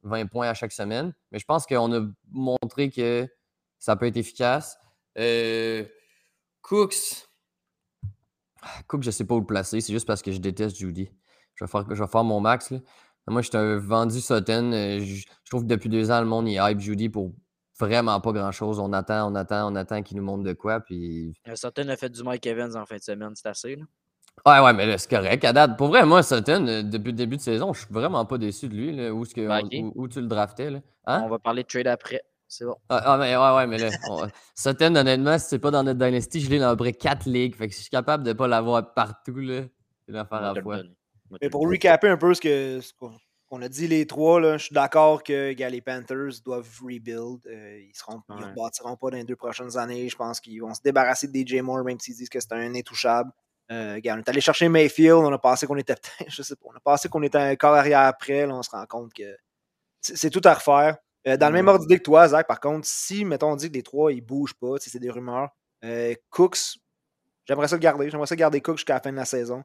[0.03, 3.27] 20 points à chaque semaine, mais je pense qu'on a montré que
[3.79, 4.77] ça peut être efficace.
[5.17, 5.85] Euh,
[6.61, 7.27] Cooks.
[8.87, 9.81] Cooks, je ne sais pas où le placer.
[9.81, 11.09] C'est juste parce que je déteste Judy.
[11.55, 12.73] Je vais faire, mon max.
[13.27, 14.71] Moi, je suis un vendu Sutton.
[14.73, 17.33] Euh, Je, trouve que depuis deux ans, le monde il hype Judy pour
[17.79, 18.79] vraiment pas grand-chose.
[18.79, 20.79] On attend, on attend, on attend qu'il nous montre de quoi.
[20.79, 23.75] Puis Sutton a fait du Mike Evans en fin de semaine, c'est assez.
[23.75, 23.83] Là.
[24.45, 25.43] Ouais, ouais, mais là, c'est correct.
[25.45, 28.25] À date, pour vrai, moi, Sutton, euh, depuis le début de saison, je suis vraiment
[28.25, 28.91] pas déçu de lui.
[28.95, 29.71] Là, où, est-ce que, Ben, ok.
[29.95, 30.69] où, où tu le draftais.
[30.71, 30.79] Là.
[31.05, 31.21] Hein?
[31.25, 32.21] On va parler de trade après.
[32.47, 32.75] C'est bon.
[32.89, 35.99] Ah, ah, mais, ouais, ouais, mais là, on- Sutton, honnêtement, si c'est pas dans notre
[35.99, 37.55] Dynasty, je l'ai dans à peu près 4 ligues.
[37.55, 39.61] Fait que si je suis capable de pas l'avoir partout, là,
[40.05, 40.77] c'est une affaire On va à la fois.
[41.41, 42.91] Mais pour recapper un peu ce que- ce
[43.49, 47.45] qu'on a dit les trois, là, je suis d'accord que gars, les Panthers doivent rebuild.
[47.47, 47.91] Euh, ils
[48.29, 48.45] ne Ouais.
[48.49, 50.09] rebâtiront pas dans les deux prochaines années.
[50.09, 52.73] Je pense qu'ils vont se débarrasser de DJ Moore, même s'ils disent que c'est un
[52.75, 53.31] intouchable.
[53.71, 56.55] Euh, gars, on est allé chercher Mayfield, on a pensé qu'on était peut-être, je sais
[56.55, 59.13] pas, on a pensé qu'on était un corps arrière après, là, on se rend compte
[59.13, 59.35] que
[60.01, 60.97] c'est tout à refaire.
[61.27, 63.69] Euh, dans le même ordre d'idée que toi, Zach, par contre, si, mettons, on dit
[63.69, 65.49] que les trois, ils bougent pas, c'est des rumeurs,
[66.29, 66.77] Cooks,
[67.45, 68.09] j'aimerais ça le garder.
[68.09, 69.63] J'aimerais ça garder Cooks jusqu'à la fin de la saison.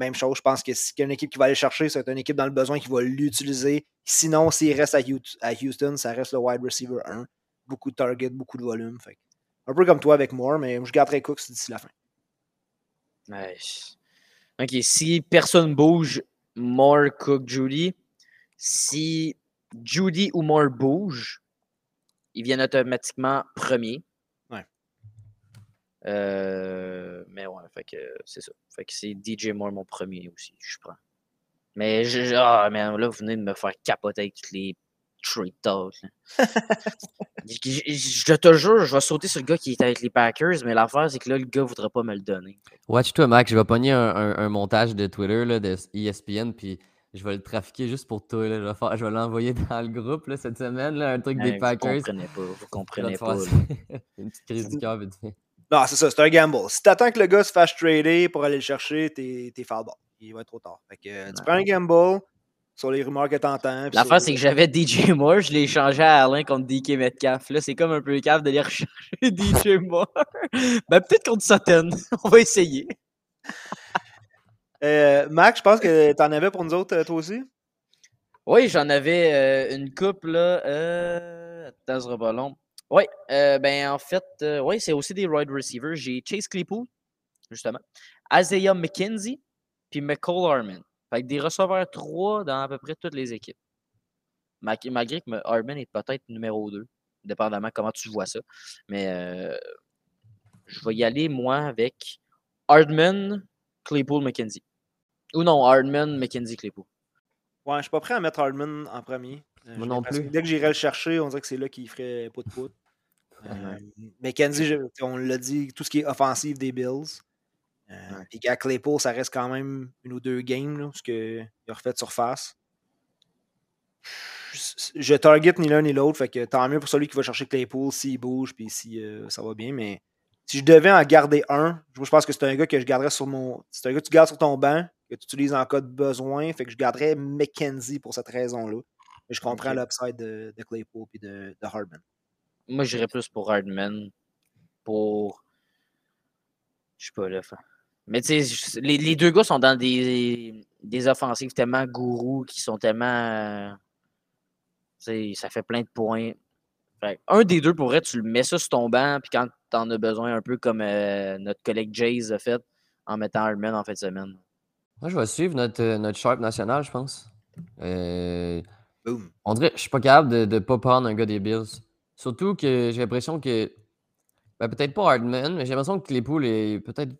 [0.00, 2.08] Même chose, je pense que s'il y a une équipe qui va aller chercher, c'est
[2.08, 3.84] une équipe dans le besoin qui va l'utiliser.
[4.02, 7.26] Sinon, s'il reste à, Houston, ça reste le wide receiver 1.
[7.66, 8.96] Beaucoup de targets, beaucoup de volume.
[9.66, 11.90] Un peu comme toi avec Moore, mais je garderai Cooks d'ici la fin.
[13.28, 13.58] Ouais.
[14.58, 16.22] Ok, si personne bouge,
[16.56, 17.94] Moore, Cook, Judy.
[18.56, 19.36] Si
[19.84, 21.42] Judy ou Moore bouge,
[22.32, 24.02] ils viennent automatiquement premier.
[26.06, 28.52] Euh, mais ouais, fait que c'est ça.
[28.74, 30.96] Fait que c'est DJ Moore mon premier aussi, je prends.
[31.76, 34.76] Mais je, ah, mais là, vous venez de me faire capoter avec les
[35.22, 35.92] trade talk.
[36.02, 36.08] là.
[37.46, 37.92] je, je-
[38.26, 40.72] je te jure, je vais sauter sur le gars qui est avec les Packers, mais
[40.74, 42.58] l'affaire, c'est que là, le gars voudra pas me le donner.
[42.88, 43.50] Watch-toi, Max.
[43.50, 46.78] Je vais pogner un, un- un montage de Twitter, là, de ESPN, puis
[47.12, 48.48] je vais le trafiquer juste pour toi.
[48.48, 48.56] là.
[48.58, 51.38] Je vais, faire- je vais l'envoyer dans le groupe là, cette semaine, là, un truc
[51.38, 51.96] des vous Packers.
[52.02, 53.36] comprenez pas, vous comprenez pas.
[54.18, 54.96] une petite crise du cœur.
[54.96, 55.12] vite.
[55.70, 56.68] Non, c'est ça, c'est un gamble.
[56.68, 59.94] Si t'attends que le gars se fasse trader pour aller le chercher, t'es foul ball.
[60.20, 60.80] Il va être trop tard.
[60.88, 62.20] Fait que, euh, tu prends un gamble
[62.74, 63.88] sur les rumeurs que t'entends.
[63.92, 67.50] L'affaire, c'est que j'avais DJ Moore, je l'ai échangé à Alain contre DK Metcalf.
[67.50, 68.88] Là, c'est comme un peu cave d'aller rechercher
[69.22, 70.12] DJ Moore.
[70.88, 71.90] ben, peut-être contre Sutton.
[72.24, 72.88] On va essayer.
[74.82, 77.42] Euh, Mac, je pense que t'en avais pour nous autres, euh, toi aussi?
[78.46, 80.64] Oui, j'en avais euh, une coupe, là.
[80.64, 81.68] Euh...
[81.86, 82.56] Attends, ce.
[82.90, 85.94] Oui, euh, ben en fait, euh, oui, c'est aussi des wide receivers.
[85.94, 86.86] J'ai Chase Claypool,
[87.50, 87.78] justement,
[88.32, 89.40] Isaiah McKenzie,
[89.90, 90.82] puis McCall Harmon.
[91.12, 93.56] Fait que des receveurs 3 dans à peu près toutes les équipes.
[94.60, 96.86] Ma- Malgré que Harmon est peut-être numéro 2,
[97.24, 98.40] dépendamment comment tu vois ça.
[98.88, 99.56] Mais euh,
[100.66, 102.20] je vais y aller, moi, avec
[102.68, 103.46] Hardman,
[103.84, 104.62] Claypool, McKenzie.
[105.34, 106.84] Ou non, Hardman, McKenzie, Claypool.
[107.66, 109.42] Ouais, je suis pas prêt à mettre Hardman en premier.
[109.68, 110.22] Euh, Moi non plus.
[110.30, 112.72] Dès que j'irai le chercher, on dirait que c'est là qu'il ferait pout pout.
[113.46, 113.78] Euh,
[114.22, 117.20] McKenzie, on l'a dit, tout ce qui est offensif des Bills.
[117.90, 118.24] Euh, Ouais.
[118.30, 121.72] Puis qu'à Claypool, ça reste quand même une ou deux games, là, parce qu'il a
[121.74, 122.56] refait de surface.
[124.52, 127.22] Je- Je target ni l'un ni l'autre, fait que tant mieux pour celui qui va
[127.22, 129.72] chercher Claypool s'il bouge, puis si euh, ça va bien.
[129.72, 130.00] Mais
[130.46, 133.10] si je devais en garder un, je pense que c'est un gars que je garderais
[133.10, 133.62] sur mon.
[133.70, 135.86] C'est un gars que tu gardes sur ton banc, que tu utilises en cas de
[135.86, 136.52] besoin.
[136.52, 138.80] Fait que je garderais McKenzie pour cette raison-là.
[139.28, 139.76] Je comprends Ok.
[139.76, 142.00] l'upside de, de Claypool et de, de Hardman.
[142.70, 144.10] Moi, j'irais plus pour Hardman.
[144.84, 145.44] Pour.
[146.98, 147.42] Je sais pas, là.
[147.42, 147.58] fa-
[148.06, 152.60] Mais tu sais, les, les deux gars sont dans des, des offensives tellement gourous qui
[152.60, 153.04] sont tellement.
[153.06, 153.70] euh,
[154.98, 156.32] Tu sais, ça fait plein de points.
[157.00, 159.88] Fait un des deux pourrait, tu le mets ça sur ton banc, puis quand t'en
[159.90, 162.62] as besoin, un peu comme euh, notre collègue Jays a fait
[163.06, 164.36] en mettant Hardman en fin de semaine.
[165.00, 167.30] Moi, je vais suivre notre, euh, notre Sharp national, je pense.
[167.80, 168.60] Euh,
[169.04, 169.30] Boom.
[169.46, 171.80] on dirait que je suis pas capable de ne pas prendre un gars des Bills.
[172.20, 173.72] Surtout que j'ai l'impression que.
[174.58, 177.16] ben, peut-être pas Hardman, mais j'ai l'impression que Claypool est peut-être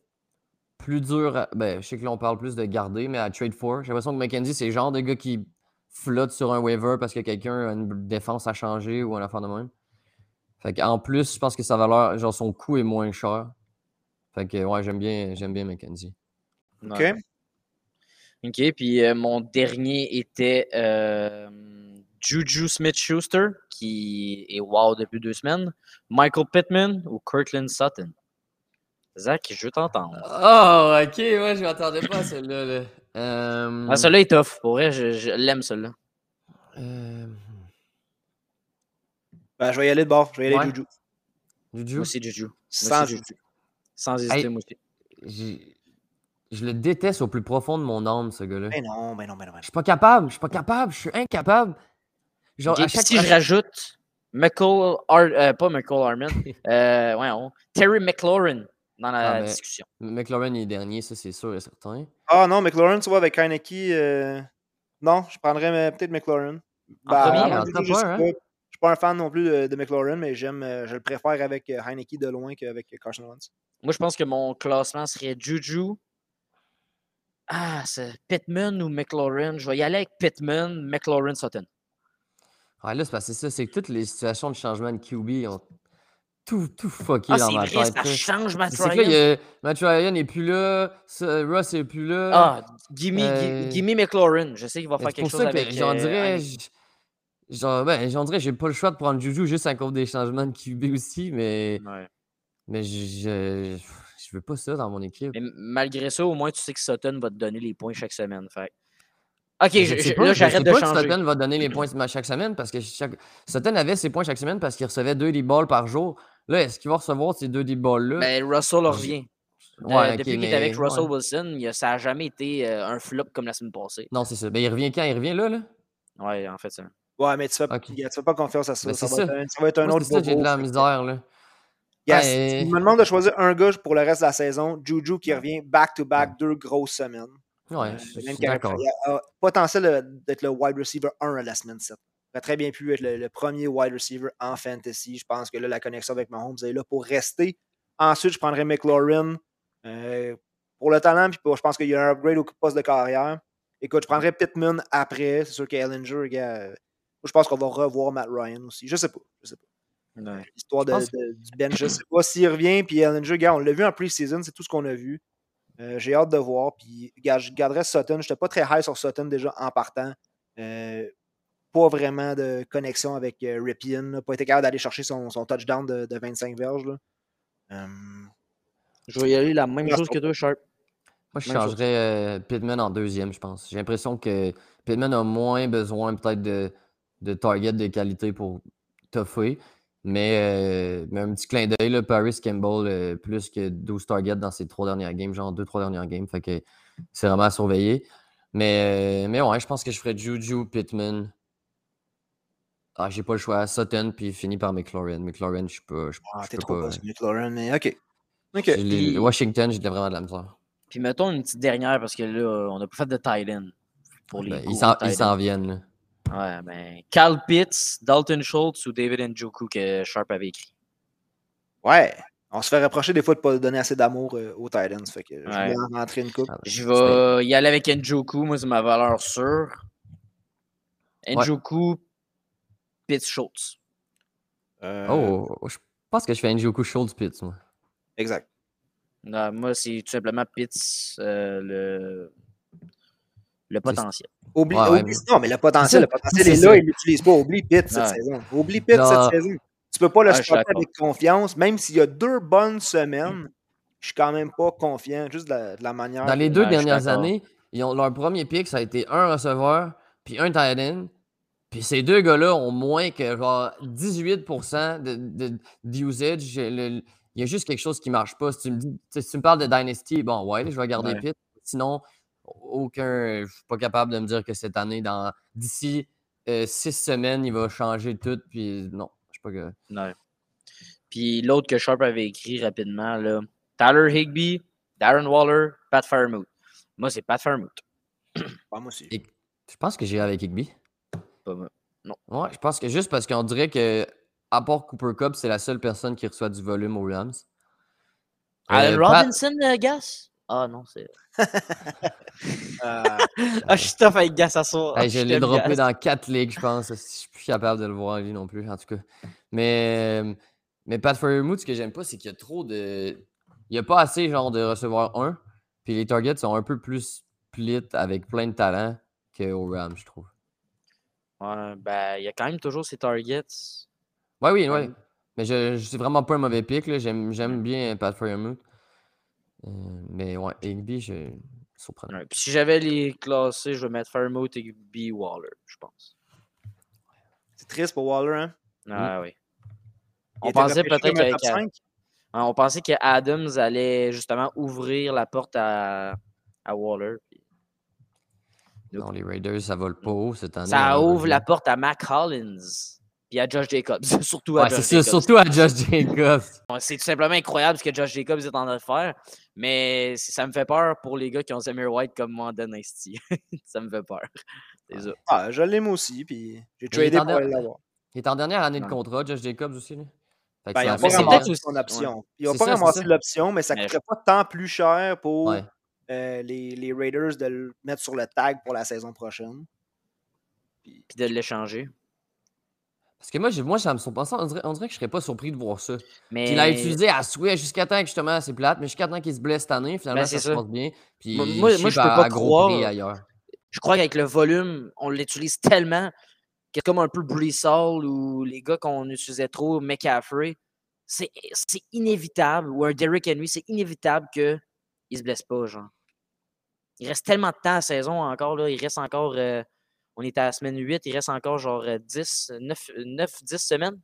[0.76, 1.38] plus dur.
[1.38, 3.82] à- ben, je sais que là, on parle plus de garder, mais à trade for.
[3.82, 5.40] J'ai l'impression que McKenzie, c'est le genre de gars qui
[5.88, 9.40] flotte sur un waiver parce que quelqu'un a une défense à changer ou un affaire
[9.40, 9.70] de même.
[10.61, 13.51] Fait qu'en plus, je pense que sa valeur, genre son coût est moins cher.
[14.34, 16.12] Fait que ouais, j'aime bien, j'aime bien McKenzie.
[16.84, 16.98] OK?
[17.01, 17.14] Ouais.
[18.44, 21.48] OK, puis euh, mon dernier était euh,
[22.20, 25.72] Juju Smith-Schuster, qui est wow depuis deux semaines.
[26.10, 28.12] Michael Pittman ou Kirkland Sutton?
[29.18, 30.16] Zach, je veux t'entendre.
[30.24, 32.64] Oh, ok, ouais, je m'attendais pas à celle-là.
[32.64, 32.82] Là.
[33.16, 34.60] Euh, Ah, celui-là est tough.
[34.60, 35.92] Pour vrai, je, je l'aime, celui-là.
[36.78, 37.26] euh,
[39.58, 40.30] Ben, je vais y aller de bord.
[40.34, 40.74] Je vais y aller Ouais.
[40.74, 40.84] Juju.
[41.74, 42.44] Juju, Moi aussi, Juju.
[42.46, 43.34] Moi Sans aussi, Juju.
[43.96, 44.48] Sans hésiter, Hey.
[44.48, 44.60] moi
[45.26, 45.76] aussi.
[46.50, 48.68] je le déteste au plus profond de mon âme, ce gars-là.
[48.70, 49.52] Ben non, ben non, ben non.
[49.52, 49.62] Je non.
[49.62, 51.74] suis pas capable, je suis pas capable, je suis incapable.
[52.61, 53.98] Genre, à chaque si je rajoute
[54.32, 56.26] McCall, Har- euh, pas McCall Harmon,
[56.68, 58.64] euh, ouais, on- Terry McLaurin
[58.98, 59.84] dans la Ah, discussion.
[59.98, 62.06] McLaurin est dernier, ça c'est sûr et certain.
[62.26, 64.40] Ah non, McLaurin, tu vois, avec Heineke, euh,
[65.00, 66.61] non, je prendrais peut-être McLaurin.
[67.06, 68.24] En premier, avant en Juju, top je un, hein?
[68.72, 71.68] suis pas un fan non plus de, de McLaurin, mais j'aime, je le préfère avec
[71.70, 73.50] Heineke de loin qu'avec Carson Wentz.
[73.82, 75.94] Moi, je pense que mon classement serait Juju.
[77.48, 79.58] Ah, c'est Pittman ou McLaurin?
[79.58, 81.64] Je vais y aller avec Pittman, McLaurin, Sutton.
[82.84, 84.98] Ouais, là, c'est parce que c'est ça, c'est que toutes les situations de changement de
[84.98, 85.60] QB ont
[86.46, 87.94] tout, tout fucké Ah, dans c'est ma vrai, tête.
[87.94, 89.34] ça change Matt C'est que là, il y Ryan.
[89.34, 92.30] a- Matt Ryan n'est plus là, Russ n'est plus là.
[92.32, 94.54] Ah, gimme, gi- Euh, gimme McLaurin.
[94.56, 95.72] Je sais qu'il va faire C'est quelque pour chose ça que avec.
[95.72, 96.40] j'en euh, dirais.
[97.50, 100.06] Genre, ben, j'en dirais, j'ai pas le choix de prendre Juju juste à cause des
[100.06, 102.06] changements de QB aussi, mais, Ouais.
[102.68, 105.32] mais je, je, je veux pas ça dans mon équipe.
[105.34, 108.12] Mais malgré ça, au moins, tu sais que Sutton va te donner les points chaque
[108.12, 108.46] semaine.
[108.50, 108.72] Fait.
[109.62, 111.02] Ok, Mais je- sais je- pas, là, j'arrête de pas que changer.
[111.02, 113.12] Sutton va donner les points chaque semaine parce que chaque...
[113.46, 116.18] Sutton avait ses points chaque semaine parce qu'il recevait deux deep balls par jour.
[116.48, 118.18] Là, est-ce qu'il va recevoir ces deux deep balls-là?
[118.20, 119.24] Ben, Russell revient.
[119.82, 121.08] Euh, Ouais, ok, depuis qu'il est avec Russell ouais.
[121.16, 124.08] Wilson, il a- ça n'a jamais été euh, un flop comme la semaine passée.
[124.12, 124.50] Non, c'est ça.
[124.50, 125.02] Ben, il revient quand?
[125.04, 125.61] Il revient là, là?
[126.18, 126.82] Ouais, en fait, ça.
[127.18, 128.88] Ouais, mais tu fais, tu fais pas confiance à ça.
[128.88, 129.22] Ben, ça, va ça.
[129.22, 131.18] Être ça va être un Moi, autre c'est ça, j'ai de la misère, là.
[132.06, 132.64] Yes, Ouais.
[132.66, 134.80] tu me demandes de choisir un gars pour le reste de la saison.
[134.84, 137.26] Juju qui revient back-to-back deux grosses semaines.
[137.70, 138.76] Ouais, Euh, même d'accord.
[138.78, 141.96] il a, a potentiel euh, d'être le wide receiver 1 à la semaine 7.
[142.32, 145.18] Il aurait très bien pu être le, le premier wide receiver en fantasy.
[145.18, 147.58] Je pense que là, la connexion avec Mahomes est là pour rester.
[147.98, 149.36] Ensuite, je prendrais McLaurin
[149.86, 150.36] euh,
[150.78, 152.82] pour le talent, puis pour- je pense qu'il y a un upgrade au poste de
[152.82, 153.40] carrière.
[153.80, 155.44] Écoute, je prendrais Pittman après.
[155.44, 156.74] C'est sûr qu'Ellinger, gars, euh,
[157.24, 158.88] je pense qu'on va revoir Matt Ryan aussi.
[158.88, 159.20] Je sais pas.
[159.42, 159.66] Je sais pas.
[160.56, 162.82] L'histoire de, pense- de- du bench, je sais pas s'il revient.
[162.82, 165.20] Puis Ellinger, gars, on l'a vu en pre-season, c'est tout ce qu'on a vu.
[165.80, 166.76] Euh, J'ai hâte de voir.
[166.76, 168.14] Puis, je garderais Sutton.
[168.20, 170.12] Je n'étais pas très high sur Sutton déjà en partant.
[170.58, 171.08] Euh,
[171.72, 174.02] pas vraiment de connexion avec euh, Ripien.
[174.02, 174.22] là.
[174.22, 176.84] Pas été capable d'aller chercher son, son touchdown de, de 25 verges.
[176.84, 176.98] là.
[179.08, 180.58] Je vais y aller la même chose que toi, Sharp.
[181.32, 183.68] Moi, je Même changerais euh, Pittman en deuxième, je pense.
[183.70, 184.52] J'ai l'impression que
[184.84, 186.72] Pittman a moins besoin peut-être de,
[187.20, 188.60] de target de qualité pour
[189.12, 189.58] toffer.
[190.03, 194.36] Mais, euh, mais un petit clin d'œil, là, Paris Campbell, euh, plus que 12 targets
[194.36, 196.26] dans ses trois dernières games, genre deux, trois dernières games.
[196.26, 196.62] Fait que
[197.12, 198.07] c'est vraiment à surveiller.
[198.55, 201.30] Mais, mais ouais, je pense que je ferais Juju, Pittman.
[202.96, 203.66] Ah, j'ai pas le choix.
[203.66, 205.18] Sutton, puis fini par McLaurin.
[205.20, 206.11] McLaurin, je peux pas.
[206.12, 207.96] Je, Ah, t'es trop pas, McLaurin, mais ok.
[208.57, 208.64] Ok.
[208.66, 210.57] j'ai les- Puis- Washington, j'ai de- vraiment de la misère.
[210.88, 213.16] Puis mettons une petite dernière parce que là, on n'a pas fait de
[214.26, 214.76] pour les Ben, ils
[215.14, 215.66] s'en- viennent.
[215.68, 215.78] là.
[216.32, 220.74] Ouais, ben, Cal Pitts, Dalton Schultz ou David Njoku que Sharp avait écrit.
[221.82, 222.14] Ouais.
[222.52, 225.06] On se fait reprocher des fois de pas donner assez d'amour euh, aux Titans.
[225.06, 225.68] Fait que je Ouais.
[225.68, 226.50] vais en rentrer une coupe.
[226.66, 229.84] Je vais y aller avec Njoku, moi c'est ma valeur sûre.
[231.26, 231.96] Njoku,
[233.06, 233.76] Pitts, Schultz.
[234.82, 235.76] Euh, Oh, je
[236.10, 237.54] pense que je fais Njoku Schultz Pitts, moi.
[238.16, 238.48] Exact.
[239.22, 242.32] Non, moi, c'est tout simplement Pitts, euh, le,
[243.70, 244.28] le potentiel.
[244.54, 246.66] Oublie, Ouais, ouais, oublie- mais- Non, mais le potentiel, le potentiel est ça.
[246.70, 247.30] là, il l'utilise pas.
[247.30, 248.40] Oublie Pitt cette saison.
[248.52, 249.56] Oublie Pitt cette saison.
[249.92, 250.72] Tu peux pas le spotter d'accord.
[250.76, 253.50] avec confiance, même s'il y a deux bonnes semaines.
[254.00, 256.24] Je suis quand même pas confiant, juste de la, de la manière.
[256.26, 257.42] Dans les deux dernières années,
[257.72, 259.92] ils ont, leur premier pick, ça a été un receveur,
[260.24, 261.06] puis un tight end.
[261.70, 266.56] Puis ces deux gars-là ont moins que genre 18% de, de, d'usage.
[266.56, 267.02] Le-
[267.36, 268.50] Il y a juste quelque chose qui marche pas.
[268.52, 271.12] Si tu me, dis, si tu me parles de Dynasty, bon, ouais, je vais garder
[271.12, 271.20] Ouais.
[271.20, 271.34] Pitt.
[271.62, 272.00] Sinon,
[272.62, 273.44] aucun.
[273.46, 276.07] Je suis pas capable de me dire que cette année, dans d'ici
[276.48, 278.40] euh, six semaines, il va changer tout.
[278.51, 279.72] Puis non, je sais pas que.
[279.94, 280.14] Ouais.
[281.11, 283.40] Puis l'autre que Sharp avait écrit rapidement, là,
[283.76, 284.62] Tyler Higby,
[284.98, 286.46] Darren Waller, Pat Fairmouth.
[286.96, 287.72] Moi, c'est Pat Fairmouth.
[288.70, 289.09] Moi aussi.
[289.11, 289.22] Et-
[289.70, 290.70] Je pense que j'irai avec Higby.
[291.44, 291.68] Pas moi.
[292.28, 294.07] Ouais, je pense que juste parce qu'on dirait que,
[294.51, 297.32] à part Cooper Cup, c'est la seule personne qui reçoit du volume aux Rams.
[298.70, 300.30] Euh, Pat- Robinson, le Gas?
[300.48, 301.09] Ah non, c'est.
[302.82, 303.03] Euh,
[303.68, 304.32] Ah, je suis tough avec.
[304.38, 306.88] Hey, je l'ai droppé dans quatre ligues, je pense.
[306.88, 309.03] Je suis plus capable de le voir lui non plus, en tout cas.
[309.53, 310.22] Mais,
[310.86, 313.11] mais Pat Fairmouth, ce que j'aime pas, c'est qu'il y a trop de.
[313.68, 315.38] Il n'y a pas assez genre de recevoir un.
[315.84, 317.22] Puis les targets sont un peu plus
[317.53, 318.97] split avec plein de talent
[319.36, 320.26] qu'au Rams, je trouve.
[321.41, 323.45] Ouais, ben, il y a quand même toujours ses targets.
[324.41, 324.91] Ouais, oui, oui.
[325.36, 326.86] Mais je, je suis vraiment pas un mauvais pick.
[326.86, 326.99] là.
[326.99, 328.59] J'aime, j'aime bien Pat Fairmouth.
[329.66, 329.70] Euh,
[330.08, 331.30] mais ouais, Higby, je.
[331.76, 332.18] Surprenant.
[332.18, 335.12] Ouais, Puis si j'avais les classés, je vais mettre Fairmouth et B.
[335.12, 336.16] Waller, je pense.
[337.56, 338.54] c'est triste pour Waller, hein?
[338.90, 339.34] Ah oui.
[340.44, 341.72] Il On pensait peut-être cinq.
[342.32, 346.14] Hein, On pensait que Adams allait justement ouvrir la porte à,
[346.64, 347.16] à Waller.
[347.30, 347.42] puis.
[348.92, 350.66] Non, les Raiders, ça vole pas haut cette année.
[350.70, 351.12] Ça malheureusement.
[351.14, 352.58] ouvre la porte à Mac Collins.
[353.30, 354.02] Puis à Josh Jacobs.
[354.22, 355.02] Surtout à Ouais, Josh Jacobs.
[355.04, 356.42] surtout à Josh Jacobs.
[356.80, 359.14] C'est tout simplement incroyable ce que Josh Jacobs est en train de faire.
[359.54, 362.52] Mais ça me fait peur pour les gars qui ont Samir White comme moi en
[362.52, 363.16] Dynasty.
[363.64, 364.22] ça me fait peur.
[364.90, 365.10] C'est ça.
[365.28, 367.76] Ah, je l'aime aussi, puis j'ai il est tradé en pour l'avoir.
[368.14, 369.94] Il est en dernière année de contrat, Josh Jacobs aussi.
[369.94, 370.02] Là.
[370.64, 372.24] Fait que Ben, ils n'ont pas ramassé son aussi- option.
[372.40, 375.46] Ils n'ont pas ça, ramassé l'option, mais ça ne coûterait pas tant plus cher pour
[375.46, 375.62] Ouais.
[376.10, 379.64] euh, les, les Raiders de le mettre sur le tag pour la saison prochaine.
[380.82, 381.88] Puis de l'échanger.
[383.20, 384.24] Parce que moi, moi ça me surprend.
[384.32, 385.96] On dirait, on dirait que je serais pas surpris de voir ça.
[386.30, 389.06] Mais Puis il l'a utilisé à souhait jusqu'à temps que justement c'est plate, mais jusqu'à
[389.06, 390.90] temps qu'il se blesse cette année, finalement Ben, ça se passe bien.
[391.18, 393.20] Puis Moi- moi- je peux pas croire- ailleurs.
[393.70, 396.10] je crois qu'avec le volume, on l'utilise tellement
[396.72, 400.56] que comme un peu Brees Hall ou les gars qu'on utilisait trop, McCaffrey.
[401.06, 404.60] C'est c'est inévitable, ou un Derrick Henry, c'est inévitable qu'il
[405.10, 405.88] ne se blesse pas, genre.
[407.00, 408.70] Il reste tellement de temps à la saison encore, là.
[408.70, 409.34] Il reste encore.
[409.36, 409.62] euh,
[410.20, 413.58] on est à la semaine 8, il reste encore genre euh, 10, 9, 9 10
[413.58, 413.98] semaines.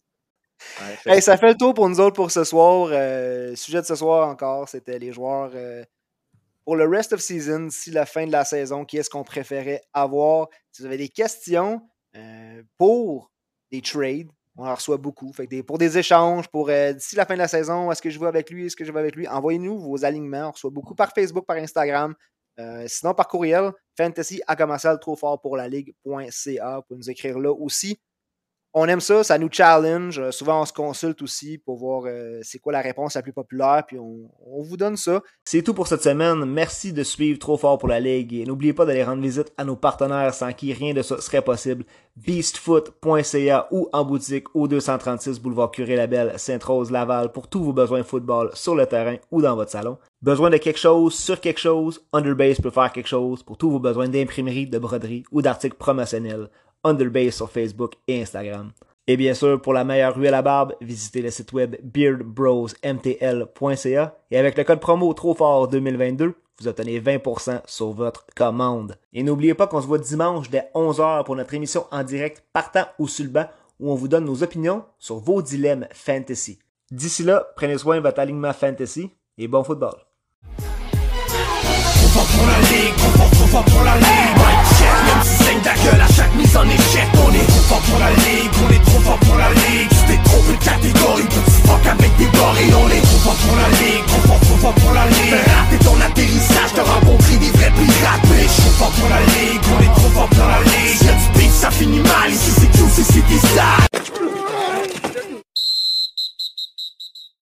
[0.80, 2.88] Ouais, fait Hey, que- ça fait le tour pour nous autres pour ce soir.
[2.90, 5.84] Euh, sujet de ce soir encore, c'était les joueurs euh,
[6.64, 9.82] pour le rest of season, si la fin de la saison, qui est-ce qu'on préférait
[9.92, 10.48] avoir?
[10.72, 11.82] Si vous avez des questions
[12.16, 13.30] euh, pour
[13.70, 15.30] des trades, on en reçoit beaucoup.
[15.34, 18.00] Fait que des- pour des échanges, pour euh, d'ici la fin de la saison, est-ce
[18.00, 20.48] que je vais avec lui, est-ce que je vais avec lui, envoyez-nous vos alignements.
[20.48, 22.14] On reçoit beaucoup par Facebook, par Instagram.
[22.58, 26.76] Euh, sinon, par courriel, fantasy à commercial trop fort pour la ligue.ca.
[26.76, 28.00] Vous pouvez nous écrire là aussi.
[28.78, 30.18] On aime ça, ça nous challenge.
[30.18, 33.32] Euh, souvent, on se consulte aussi pour voir euh, c'est quoi la réponse la plus
[33.32, 34.28] populaire, puis on,
[34.60, 35.22] vous donne ça.
[35.46, 36.44] C'est tout pour cette semaine.
[36.44, 39.64] Merci de suivre Trop Fort pour la Ligue et n'oubliez pas d'aller rendre visite à
[39.64, 41.86] nos partenaires sans qui rien de ça serait possible.
[42.16, 48.74] beastfoot.ca ou en boutique au 236 boulevard Curé-Labelle, Sainte-Rose-Laval pour tous vos besoins football sur
[48.74, 49.96] le terrain ou dans votre salon.
[50.20, 53.80] Besoin de quelque chose sur quelque chose, Underbase peut faire quelque chose pour tous vos
[53.80, 56.50] besoins d'imprimerie, de broderie ou d'articles promotionnels.
[56.86, 58.72] Underbase sur Facebook et Instagram.
[59.08, 64.38] Et bien sûr, pour la meilleure ruelle à barbe, visitez le site web beardbrosmtl.ca et
[64.38, 68.96] avec le code promo trop fort 2022, vous obtenez 20% sur votre commande.
[69.12, 72.86] Et n'oubliez pas qu'on se voit dimanche dès 11h pour notre émission en direct partant
[72.98, 73.46] ou sur le banc
[73.78, 76.58] où on vous donne nos opinions sur vos dilemmes fantasy.
[76.90, 79.94] D'ici là, prenez soin de votre alignement fantasy et bon football.
[83.84, 84.45] La la
[85.26, 88.10] tu saignes ta gueule à chaque mise en échec On est trop fort pour la
[88.10, 89.88] ligue, on est trop fort pour la ligue.
[89.90, 92.74] Tu t'es trompé de catégorie, petit fuck avec des gorilles.
[92.74, 95.34] On est trop fort pour la ligue, trop fort, trop fort pour la ligue.
[95.34, 98.24] Raté ton atterrissage, t'as rencontré des vrais pirates.
[98.30, 100.98] On est trop fort pour la ligue, on est trop fort pour la ligue.
[100.98, 104.25] Si y'a du ça finit mal, ici c'est QCC des salles